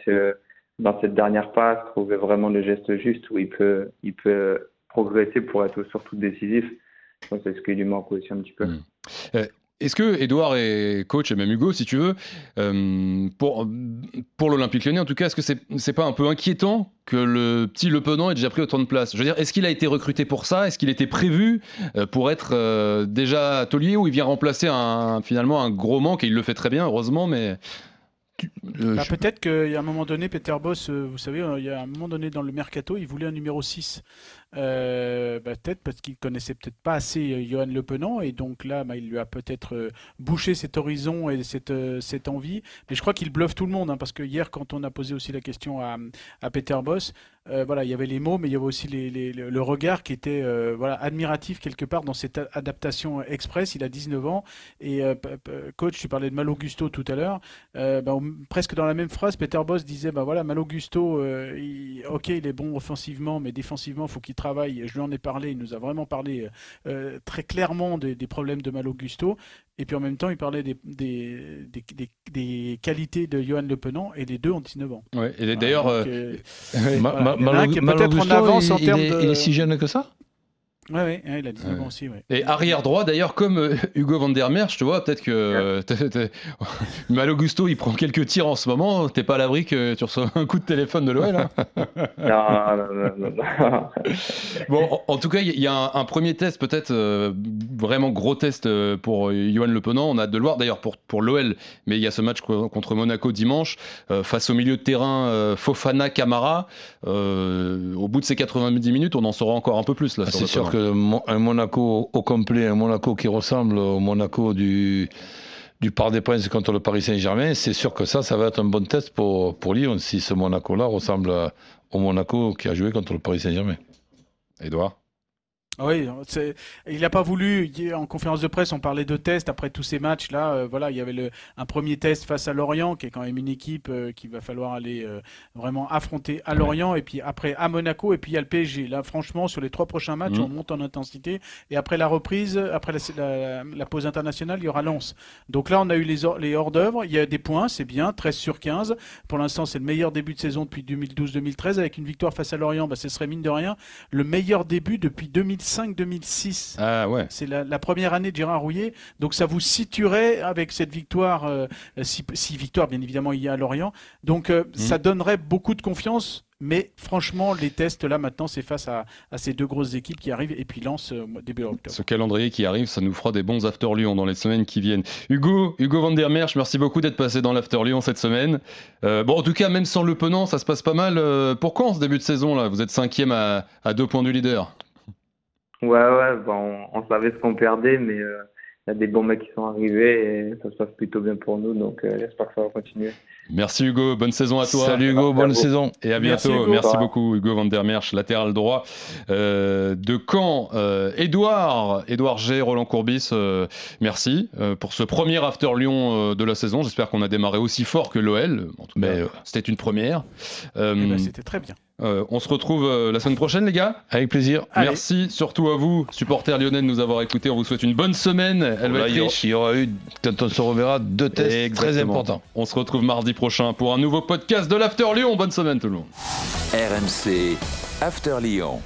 dans 0.78 1.00
cette 1.00 1.14
dernière 1.14 1.52
passe, 1.52 1.78
trouver 1.92 2.16
vraiment 2.16 2.48
le 2.48 2.62
geste 2.62 2.96
juste 2.96 3.30
où 3.30 3.38
il 3.38 3.48
peut, 3.48 3.90
il 4.02 4.12
peut 4.12 4.70
progresser 4.88 5.40
pour 5.40 5.64
être 5.64 5.82
surtout 5.84 6.16
décisif? 6.16 6.64
Je 7.22 7.28
pense 7.28 7.42
que 7.42 7.52
c'est 7.52 7.58
ce 7.58 7.62
qui 7.62 7.74
lui 7.74 7.84
manque 7.84 8.10
aussi 8.12 8.32
un 8.32 8.38
petit 8.38 8.52
peu. 8.52 8.66
Mm. 8.66 8.82
Euh, 9.36 9.46
est-ce 9.80 9.96
que 9.96 10.20
Edouard 10.20 10.56
est 10.56 11.04
coach, 11.06 11.30
et 11.32 11.34
même 11.34 11.50
Hugo, 11.50 11.72
si 11.72 11.84
tu 11.84 11.96
veux, 11.96 12.14
euh, 12.58 13.28
pour, 13.38 13.66
pour 14.36 14.50
l'Olympique 14.50 14.84
lyonnais 14.84 15.00
en 15.00 15.04
tout 15.04 15.14
cas, 15.14 15.26
est-ce 15.26 15.36
que 15.36 15.42
c'est 15.42 15.58
n'est 15.70 15.92
pas 15.92 16.04
un 16.06 16.12
peu 16.12 16.28
inquiétant 16.28 16.92
que 17.06 17.16
le 17.16 17.66
petit 17.66 17.88
Le 17.90 18.00
Penant 18.00 18.30
ait 18.30 18.34
déjà 18.34 18.50
pris 18.50 18.62
autant 18.62 18.78
de 18.78 18.84
place? 18.84 19.12
Je 19.12 19.18
veux 19.18 19.24
dire, 19.24 19.34
est-ce 19.38 19.52
qu'il 19.52 19.66
a 19.66 19.70
été 19.70 19.86
recruté 19.86 20.24
pour 20.24 20.46
ça? 20.46 20.66
Est-ce 20.66 20.78
qu'il 20.78 20.88
était 20.88 21.06
prévu 21.06 21.60
euh, 21.96 22.06
pour 22.06 22.30
être 22.30 22.50
euh, 22.52 23.04
déjà 23.06 23.58
atelier 23.60 23.96
ou 23.96 24.06
il 24.06 24.12
vient 24.12 24.24
remplacer 24.24 24.68
un, 24.70 25.20
finalement 25.22 25.62
un 25.62 25.70
gros 25.70 26.00
manque 26.00 26.24
et 26.24 26.28
il 26.28 26.34
le 26.34 26.42
fait 26.42 26.54
très 26.54 26.70
bien, 26.70 26.84
heureusement, 26.86 27.26
mais 27.26 27.58
Euh, 28.80 28.96
Bah, 28.96 29.02
je- 29.04 29.08
Peut-être 29.10 29.38
qu'il 29.38 29.70
y 29.70 29.76
a 29.76 29.78
un 29.78 29.82
moment 29.82 30.04
donné, 30.04 30.28
Peter 30.28 30.56
Boss, 30.60 30.90
vous 30.90 31.18
savez, 31.18 31.44
il 31.58 31.64
y 31.64 31.70
a 31.70 31.82
un 31.82 31.86
moment 31.86 32.08
donné 32.08 32.30
dans 32.30 32.42
le 32.42 32.50
mercato, 32.50 32.96
il 32.96 33.06
voulait 33.06 33.26
un 33.26 33.30
numéro 33.32 33.62
6. 33.62 34.02
Euh, 34.56 35.40
bah, 35.40 35.52
peut-être 35.56 35.80
parce 35.80 36.00
qu'il 36.00 36.16
connaissait 36.16 36.54
peut-être 36.54 36.76
pas 36.82 36.94
assez 36.94 37.32
euh, 37.32 37.44
Johan 37.48 37.66
Le 37.66 37.82
Penant 37.82 38.20
et 38.20 38.32
donc 38.32 38.64
là, 38.64 38.84
bah, 38.84 38.96
il 38.96 39.08
lui 39.08 39.18
a 39.18 39.26
peut-être 39.26 39.74
euh, 39.74 39.90
bouché 40.18 40.54
cet 40.54 40.76
horizon 40.76 41.28
et 41.30 41.42
cette, 41.42 41.72
cette 42.00 42.28
envie. 42.28 42.62
Mais 42.88 42.96
je 42.96 43.00
crois 43.00 43.14
qu'il 43.14 43.30
bluffe 43.30 43.54
tout 43.54 43.66
le 43.66 43.72
monde 43.72 43.90
hein, 43.90 43.96
parce 43.96 44.12
que 44.12 44.22
hier, 44.22 44.50
quand 44.50 44.72
on 44.72 44.82
a 44.84 44.90
posé 44.90 45.14
aussi 45.14 45.32
la 45.32 45.40
question 45.40 45.80
à, 45.80 45.96
à 46.42 46.50
Peter 46.50 46.78
Boss, 46.82 47.12
voilà, 47.66 47.84
il 47.84 47.90
y 47.90 47.92
avait 47.92 48.06
les 48.06 48.20
mots, 48.20 48.38
mais 48.38 48.48
il 48.48 48.52
y 48.52 48.56
avait 48.56 48.64
aussi 48.64 48.88
le 48.88 49.60
regard 49.60 50.02
qui 50.02 50.14
était 50.14 50.42
voilà, 50.76 50.94
admiratif 50.94 51.60
quelque 51.60 51.84
part 51.84 52.02
dans 52.02 52.14
cette 52.14 52.40
adaptation 52.52 53.22
express. 53.22 53.74
Il 53.74 53.84
a 53.84 53.90
19 53.90 54.26
ans 54.26 54.44
et 54.80 55.02
coach, 55.76 55.98
tu 55.98 56.08
parlais 56.08 56.30
de 56.30 56.34
Mal 56.34 56.48
Augusto 56.48 56.88
tout 56.88 57.04
à 57.06 57.14
l'heure. 57.14 57.42
Bah, 57.74 58.16
presque 58.48 58.74
dans 58.74 58.86
la 58.86 58.94
même 58.94 59.10
phrase, 59.10 59.36
Peter 59.36 59.60
Boss 59.66 59.84
disait 59.84 60.10
bah 60.10 60.24
voilà, 60.24 60.42
Mal 60.42 60.58
Augusto, 60.58 61.22
ok, 62.08 62.28
il 62.28 62.46
est 62.46 62.54
bon 62.54 62.74
offensivement, 62.74 63.40
mais 63.40 63.52
défensivement, 63.52 64.06
il 64.06 64.10
faut 64.10 64.20
qu'il 64.20 64.34
travaille. 64.44 64.82
Je 64.86 64.92
lui 64.92 65.00
en 65.00 65.10
ai 65.10 65.18
parlé, 65.18 65.50
il 65.52 65.58
nous 65.58 65.72
a 65.74 65.78
vraiment 65.78 66.04
parlé 66.06 66.48
euh, 66.86 67.18
très 67.24 67.42
clairement 67.42 67.96
des, 67.98 68.14
des 68.14 68.26
problèmes 68.26 68.60
de 68.62 68.70
Mal 68.70 68.86
Augusto. 68.86 69.36
Et 69.78 69.86
puis 69.86 69.96
en 69.96 70.00
même 70.00 70.16
temps, 70.16 70.28
il 70.30 70.36
parlait 70.36 70.62
des, 70.62 70.76
des, 70.84 71.64
des, 71.72 71.82
des- 71.94 72.10
des 72.30 72.78
qualités 72.82 73.26
de 73.26 73.40
Johan 73.42 73.62
Le 73.62 73.76
Penant, 73.76 74.12
et 74.14 74.24
les 74.24 74.38
deux 74.38 74.52
ont 74.52 74.60
19 74.60 74.92
ans. 74.92 75.04
Ouais, 75.16 75.34
et 75.38 75.56
d'ailleurs, 75.56 75.88
euh, 75.88 76.04
euh, 76.06 76.36
voilà. 76.74 77.20
Ma- 77.20 77.36
Il 77.38 77.42
y 77.42 77.48
en 77.48 77.52
a 77.54 77.58
un 77.58 77.68
qui 77.68 77.78
est 77.78 77.80
Malo- 77.80 77.98
peut-être 77.98 78.20
en 78.20 78.24
Malo 78.26 78.44
avance 78.44 78.60
Gusto, 78.68 78.74
en 78.74 78.78
il- 78.78 78.84
termes 78.84 79.00
il 79.00 79.06
est- 79.06 79.10
de- 79.10 79.22
Il 79.22 79.30
est 79.30 79.34
si 79.34 79.52
jeune 79.52 79.76
que 79.78 79.86
ça? 79.86 80.10
Ouais, 80.90 81.02
ouais, 81.02 81.22
il 81.38 81.46
a 81.46 81.52
19 81.52 81.80
ans 81.80 81.86
aussi, 81.86 82.08
ouais. 82.08 82.24
Et 82.30 82.44
arrière 82.44 82.82
droit, 82.82 83.04
d'ailleurs, 83.04 83.34
comme 83.34 83.58
euh, 83.58 83.76
Hugo 83.94 84.18
Van 84.18 84.28
der 84.28 84.50
Merch, 84.50 84.76
tu 84.76 84.84
vois, 84.84 85.02
peut-être 85.04 85.22
que 85.22 85.30
euh, 85.30 85.82
t'es- 85.86 86.08
t'es- 86.10 86.30
Malo 87.08 87.36
Gusto, 87.36 87.68
il 87.68 87.76
prend 87.76 87.92
quelques 87.92 88.26
tirs 88.26 88.46
en 88.46 88.56
ce 88.56 88.68
moment. 88.68 89.08
T'es 89.08 89.22
pas 89.22 89.36
à 89.36 89.38
l'abri 89.38 89.64
que 89.64 89.94
tu 89.94 90.04
reçois 90.04 90.30
un 90.34 90.44
coup 90.46 90.58
de 90.58 90.64
téléphone 90.64 91.04
de 91.06 91.12
l'OL. 91.12 91.34
hein. 91.36 91.48
Non, 92.18 92.76
non, 92.76 92.94
non, 92.94 93.12
non, 93.18 93.32
non. 93.36 93.86
Bon, 94.68 94.88
en, 94.90 95.12
en 95.14 95.16
tout 95.18 95.28
cas, 95.28 95.40
il 95.40 95.58
y 95.58 95.66
a 95.66 95.72
un, 95.74 95.90
un 95.94 96.04
premier 96.04 96.34
test, 96.34 96.58
peut-être 96.60 96.90
euh, 96.90 97.32
vraiment 97.76 98.10
gros 98.10 98.34
test 98.34 98.66
euh, 98.66 98.96
pour 98.96 99.32
Johan 99.32 99.66
Le 99.66 99.80
Penant. 99.80 100.08
On 100.10 100.18
a 100.18 100.22
hâte 100.22 100.30
de 100.30 100.38
le 100.38 100.42
voir, 100.44 100.56
d'ailleurs, 100.56 100.80
pour, 100.80 100.96
pour 100.96 101.22
l'OL. 101.22 101.56
Mais 101.86 101.96
il 101.96 102.02
y 102.02 102.06
a 102.06 102.10
ce 102.10 102.22
match 102.22 102.40
co- 102.40 102.68
contre 102.68 102.94
Monaco 102.94 103.32
dimanche, 103.32 103.76
euh, 104.10 104.22
face 104.22 104.50
au 104.50 104.54
milieu 104.54 104.76
de 104.76 104.82
terrain 104.82 105.26
euh, 105.28 105.56
Fofana 105.56 106.10
Camara. 106.10 106.66
Euh, 107.06 107.94
au 107.94 108.08
bout 108.08 108.20
de 108.20 108.24
ces 108.24 108.36
90 108.36 108.92
minutes, 108.92 109.16
on 109.16 109.24
en 109.24 109.32
saura 109.32 109.54
encore 109.54 109.78
un 109.78 109.82
peu 109.84 109.94
plus. 109.94 110.16
là. 110.18 110.24
Ah, 110.26 110.30
sur 110.30 110.38
C'est 110.38 110.44
Le 110.44 110.48
sûr 110.48 110.62
Penant. 110.70 110.70
Un 110.74 111.38
Monaco 111.38 112.10
au 112.12 112.22
complet, 112.22 112.66
un 112.66 112.74
Monaco 112.74 113.14
qui 113.14 113.28
ressemble 113.28 113.78
au 113.78 114.00
Monaco 114.00 114.54
du, 114.54 115.08
du 115.80 115.90
Parc 115.90 116.12
des 116.12 116.20
Princes 116.20 116.48
contre 116.48 116.72
le 116.72 116.80
Paris 116.80 117.02
Saint-Germain, 117.02 117.54
c'est 117.54 117.72
sûr 117.72 117.94
que 117.94 118.04
ça, 118.04 118.22
ça 118.22 118.36
va 118.36 118.46
être 118.46 118.60
un 118.60 118.64
bon 118.64 118.84
test 118.84 119.10
pour, 119.10 119.58
pour 119.58 119.74
Lyon, 119.74 119.98
si 119.98 120.20
ce 120.20 120.34
Monaco-là 120.34 120.86
ressemble 120.86 121.32
au 121.90 121.98
Monaco 121.98 122.54
qui 122.54 122.68
a 122.68 122.74
joué 122.74 122.92
contre 122.92 123.12
le 123.12 123.18
Paris 123.18 123.40
Saint-Germain. 123.40 123.76
Edouard 124.60 125.03
Oui, 125.80 126.08
c'est- 126.28 126.54
il 126.88 127.00
n'a 127.00 127.10
pas 127.10 127.22
voulu. 127.22 127.70
En 127.94 128.06
conférence 128.06 128.40
de 128.40 128.46
presse, 128.46 128.72
on 128.72 128.78
parlait 128.78 129.04
de 129.04 129.16
tests 129.16 129.48
après 129.48 129.70
tous 129.70 129.82
ces 129.82 129.98
matchs-là. 129.98 130.52
euh, 130.54 130.68
voilà, 130.70 130.90
il 130.92 130.96
y 130.96 131.00
avait 131.00 131.12
le, 131.12 131.30
un 131.56 131.66
premier 131.66 131.96
test 131.96 132.24
face 132.24 132.46
à 132.46 132.52
Lorient, 132.52 132.94
qui 132.94 133.06
est 133.06 133.10
quand 133.10 133.22
même 133.22 133.36
une 133.38 133.48
équipe 133.48 133.88
euh, 133.90 134.12
qu'il 134.12 134.30
va 134.30 134.40
falloir 134.40 134.72
aller 134.74 135.04
euh, 135.04 135.20
vraiment 135.56 135.88
affronter 135.88 136.40
à 136.44 136.54
Lorient, 136.54 136.94
et 136.94 137.02
puis 137.02 137.20
après 137.20 137.54
à 137.56 137.68
Monaco, 137.68 138.12
et 138.14 138.18
puis 138.18 138.30
il 138.32 138.34
y 138.34 138.38
a 138.38 138.40
le 138.40 138.46
PSG. 138.46 138.86
Là, 138.86 139.02
franchement, 139.02 139.48
sur 139.48 139.60
les 139.60 139.70
trois 139.70 139.86
prochains 139.86 140.14
matchs, 140.16 140.34
Mhm. 140.38 140.42
on 140.44 140.48
monte 140.48 140.70
en 140.70 140.80
intensité. 140.80 141.40
Et 141.70 141.76
après 141.76 141.96
la 141.96 142.06
reprise, 142.06 142.56
après 142.56 142.92
la, 142.92 142.98
la- 143.16 143.64
la 143.64 143.86
pause 143.86 144.06
internationale, 144.06 144.60
il 144.60 144.66
y 144.66 144.68
aura 144.68 144.82
Lens. 144.82 145.16
Donc 145.48 145.70
là, 145.70 145.80
on 145.80 145.90
a 145.90 145.96
eu 145.96 146.04
les, 146.04 146.24
hors- 146.24 146.38
les 146.38 146.54
hors-d'œuvre. 146.54 147.04
Il 147.04 147.10
y 147.10 147.18
a 147.18 147.26
des 147.26 147.38
points, 147.38 147.66
c'est 147.68 147.84
bien, 147.84 148.12
13 148.12 148.36
sur 148.36 148.60
15. 148.60 148.94
Pour 149.26 149.38
l'instant, 149.38 149.66
c'est 149.66 149.78
le 149.80 149.84
meilleur 149.84 150.12
début 150.12 150.34
de 150.34 150.38
saison 150.40 150.64
depuis 150.64 150.82
2012-2013. 150.84 151.78
Avec 151.78 151.98
une 151.98 152.04
victoire 152.04 152.32
face 152.32 152.52
à 152.52 152.56
Lorient, 152.56 152.86
bah, 152.86 152.96
ce 152.96 153.08
serait 153.08 153.26
mine 153.26 153.42
de 153.42 153.50
rien 153.50 153.76
le 154.10 154.22
meilleur 154.24 154.64
début 154.64 154.98
depuis 154.98 155.28
2005-2006. 155.64 156.76
Ah 156.78 157.08
ouais. 157.08 157.26
C'est 157.30 157.46
la, 157.46 157.64
la 157.64 157.78
première 157.78 158.14
année 158.14 158.30
de 158.30 158.36
Gérard 158.36 158.60
Rouillet, 158.60 158.92
donc 159.20 159.34
ça 159.34 159.46
vous 159.46 159.60
situerait 159.60 160.40
avec 160.40 160.72
cette 160.72 160.92
victoire, 160.92 161.44
euh, 161.46 161.66
si, 162.02 162.24
si 162.34 162.56
victoire 162.56 162.88
bien 162.88 163.00
évidemment 163.00 163.32
il 163.32 163.40
y 163.42 163.48
a 163.48 163.52
à 163.52 163.56
Lorient, 163.56 163.92
donc 164.22 164.50
euh, 164.50 164.64
ça 164.74 164.98
donnerait 164.98 165.36
beaucoup 165.36 165.74
de 165.74 165.82
confiance. 165.82 166.44
Mais 166.60 166.92
franchement, 166.96 167.52
les 167.52 167.68
tests 167.68 168.04
là 168.04 168.16
maintenant, 168.16 168.46
c'est 168.46 168.62
face 168.62 168.88
à, 168.88 169.04
à 169.30 169.38
ces 169.38 169.52
deux 169.52 169.66
grosses 169.66 169.94
équipes 169.94 170.18
qui 170.20 170.30
arrivent 170.30 170.52
et 170.56 170.64
puis 170.64 170.80
lance 170.80 171.12
début 171.44 171.64
octobre. 171.64 171.94
Ce 171.94 172.00
calendrier 172.00 172.48
qui 172.50 172.64
arrive, 172.64 172.86
ça 172.86 173.00
nous 173.02 173.12
fera 173.12 173.32
des 173.32 173.42
bons 173.42 173.66
After 173.66 173.88
Lyon 173.94 174.14
dans 174.14 174.24
les 174.24 174.36
semaines 174.36 174.64
qui 174.64 174.80
viennent. 174.80 175.02
Hugo, 175.28 175.74
Hugo 175.78 176.00
Van 176.00 176.12
der 176.12 176.30
Merch, 176.30 176.56
merci 176.56 176.78
beaucoup 176.78 177.00
d'être 177.02 177.16
passé 177.16 177.42
dans 177.42 177.52
l'After 177.52 177.82
Lyon 177.84 178.00
cette 178.00 178.18
semaine. 178.18 178.60
Euh, 179.04 179.24
bon, 179.24 179.36
en 179.36 179.42
tout 179.42 179.52
cas, 179.52 179.68
même 179.68 179.84
sans 179.84 180.04
le 180.04 180.14
penant, 180.14 180.46
ça 180.46 180.58
se 180.58 180.64
passe 180.64 180.80
pas 180.80 180.94
mal. 180.94 181.18
euh, 181.18 181.54
pour 181.54 181.74
quand 181.74 181.94
ce 181.94 182.00
début 182.00 182.18
de 182.18 182.22
saison 182.22 182.54
là? 182.54 182.68
Vous 182.68 182.80
êtes 182.80 182.90
cinquième 182.90 183.32
à, 183.32 183.66
à 183.82 183.92
deux 183.92 184.06
points 184.06 184.22
du 184.22 184.32
leader. 184.32 184.74
Ouais, 185.82 185.88
ouais, 185.90 186.36
bah, 186.46 186.52
on, 186.52 186.86
on 186.92 187.06
savait 187.08 187.30
ce 187.30 187.36
qu'on 187.36 187.54
perdait, 187.54 187.98
mais 187.98 188.18
euh, 188.18 188.38
il 188.86 188.90
y 188.90 188.92
a 188.92 188.94
des 188.94 189.06
bons 189.06 189.22
mecs 189.22 189.40
qui 189.40 189.48
sont 189.54 189.64
arrivés 189.64 190.48
et 190.50 190.54
ça 190.62 190.70
se 190.70 190.76
passe 190.76 190.90
plutôt 190.96 191.20
bien 191.20 191.36
pour 191.36 191.58
nous, 191.58 191.74
donc 191.74 192.04
euh, 192.04 192.18
j'espère 192.18 192.48
que 192.48 192.54
ça 192.54 192.60
va 192.62 192.68
continuer. 192.68 193.10
Merci 193.50 193.84
Hugo, 193.86 194.16
bonne 194.16 194.32
saison 194.32 194.60
à 194.60 194.66
toi. 194.66 194.86
Salut 194.86 195.10
Hugo, 195.10 195.32
bonne 195.34 195.52
saison. 195.54 195.92
Et 196.02 196.12
à 196.14 196.20
Merci, 196.20 196.48
bientôt. 196.48 196.62
Hugo. 196.62 196.72
Merci 196.72 196.96
beaucoup, 196.96 197.34
Hugo 197.36 197.54
Van 197.54 197.64
der 197.66 197.84
Merch, 197.84 198.12
latéral 198.12 198.54
droit 198.54 198.84
euh, 199.28 199.94
de 199.94 200.18
Caen. 200.30 200.70
Euh, 200.74 201.12
Edouard, 201.16 202.04
Edouard 202.08 202.38
G, 202.38 202.60
Roland 202.62 202.86
Courbis, 202.86 203.30
euh, 203.32 203.66
merci 204.00 204.48
euh, 204.58 204.76
pour 204.76 204.94
ce 204.94 205.02
premier 205.02 205.42
After 205.44 205.70
Lyon 205.76 206.30
euh, 206.30 206.34
de 206.34 206.44
la 206.44 206.54
saison. 206.54 206.82
J'espère 206.82 207.10
qu'on 207.10 207.20
a 207.22 207.28
démarré 207.28 207.58
aussi 207.58 207.84
fort 207.84 208.08
que 208.10 208.18
l'OL. 208.18 208.68
En 208.78 208.86
tout 208.86 209.00
cas, 209.00 209.08
Mais, 209.08 209.20
euh, 209.20 209.26
c'était 209.44 209.70
une 209.70 209.76
première. 209.76 210.24
Ben, 210.74 211.18
C'était 211.18 211.42
très 211.42 211.60
bien. 211.60 211.74
Euh, 212.04 212.24
on 212.30 212.38
se 212.38 212.48
retrouve 212.48 212.84
euh, 212.84 213.12
la 213.12 213.20
semaine 213.20 213.36
prochaine, 213.36 213.66
les 213.66 213.72
gars. 213.72 213.96
Avec 214.10 214.28
plaisir. 214.28 214.66
Allez. 214.72 214.88
Merci 214.88 215.30
surtout 215.30 215.68
à 215.70 215.76
vous, 215.76 216.06
supporters 216.10 216.58
lyonnais, 216.58 216.82
de 216.82 216.86
nous 216.86 217.00
avoir 217.00 217.22
écoutés. 217.22 217.50
On 217.50 217.56
vous 217.56 217.64
souhaite 217.64 217.82
une 217.82 217.94
bonne 217.94 218.14
semaine. 218.14 218.62
Elle 218.62 218.92
va 218.92 219.00
être 219.00 219.08
il, 219.08 219.16
y 219.16 219.20
aura, 219.20 219.28
riche. 219.28 219.44
il 219.44 219.50
y 219.50 219.54
aura 219.54 219.74
eu, 219.74 219.88
quand 220.22 220.42
on 220.42 220.48
se 220.48 220.60
reverra, 220.60 220.98
deux 220.98 221.30
tests 221.30 221.74
très 221.74 221.98
importants. 221.98 222.42
On 222.54 222.66
se 222.66 222.74
retrouve 222.74 223.02
mardi 223.02 223.32
prochain 223.32 223.72
pour 223.72 223.94
un 223.94 223.98
nouveau 223.98 224.20
podcast 224.20 224.70
de 224.70 224.76
l'After 224.76 225.06
Lyon. 225.14 225.36
Bonne 225.36 225.50
semaine 225.50 225.80
tout 225.80 225.88
le 225.88 225.94
monde. 225.94 226.06
RMC 226.72 227.56
After 228.00 228.36
Lyon. 228.40 228.80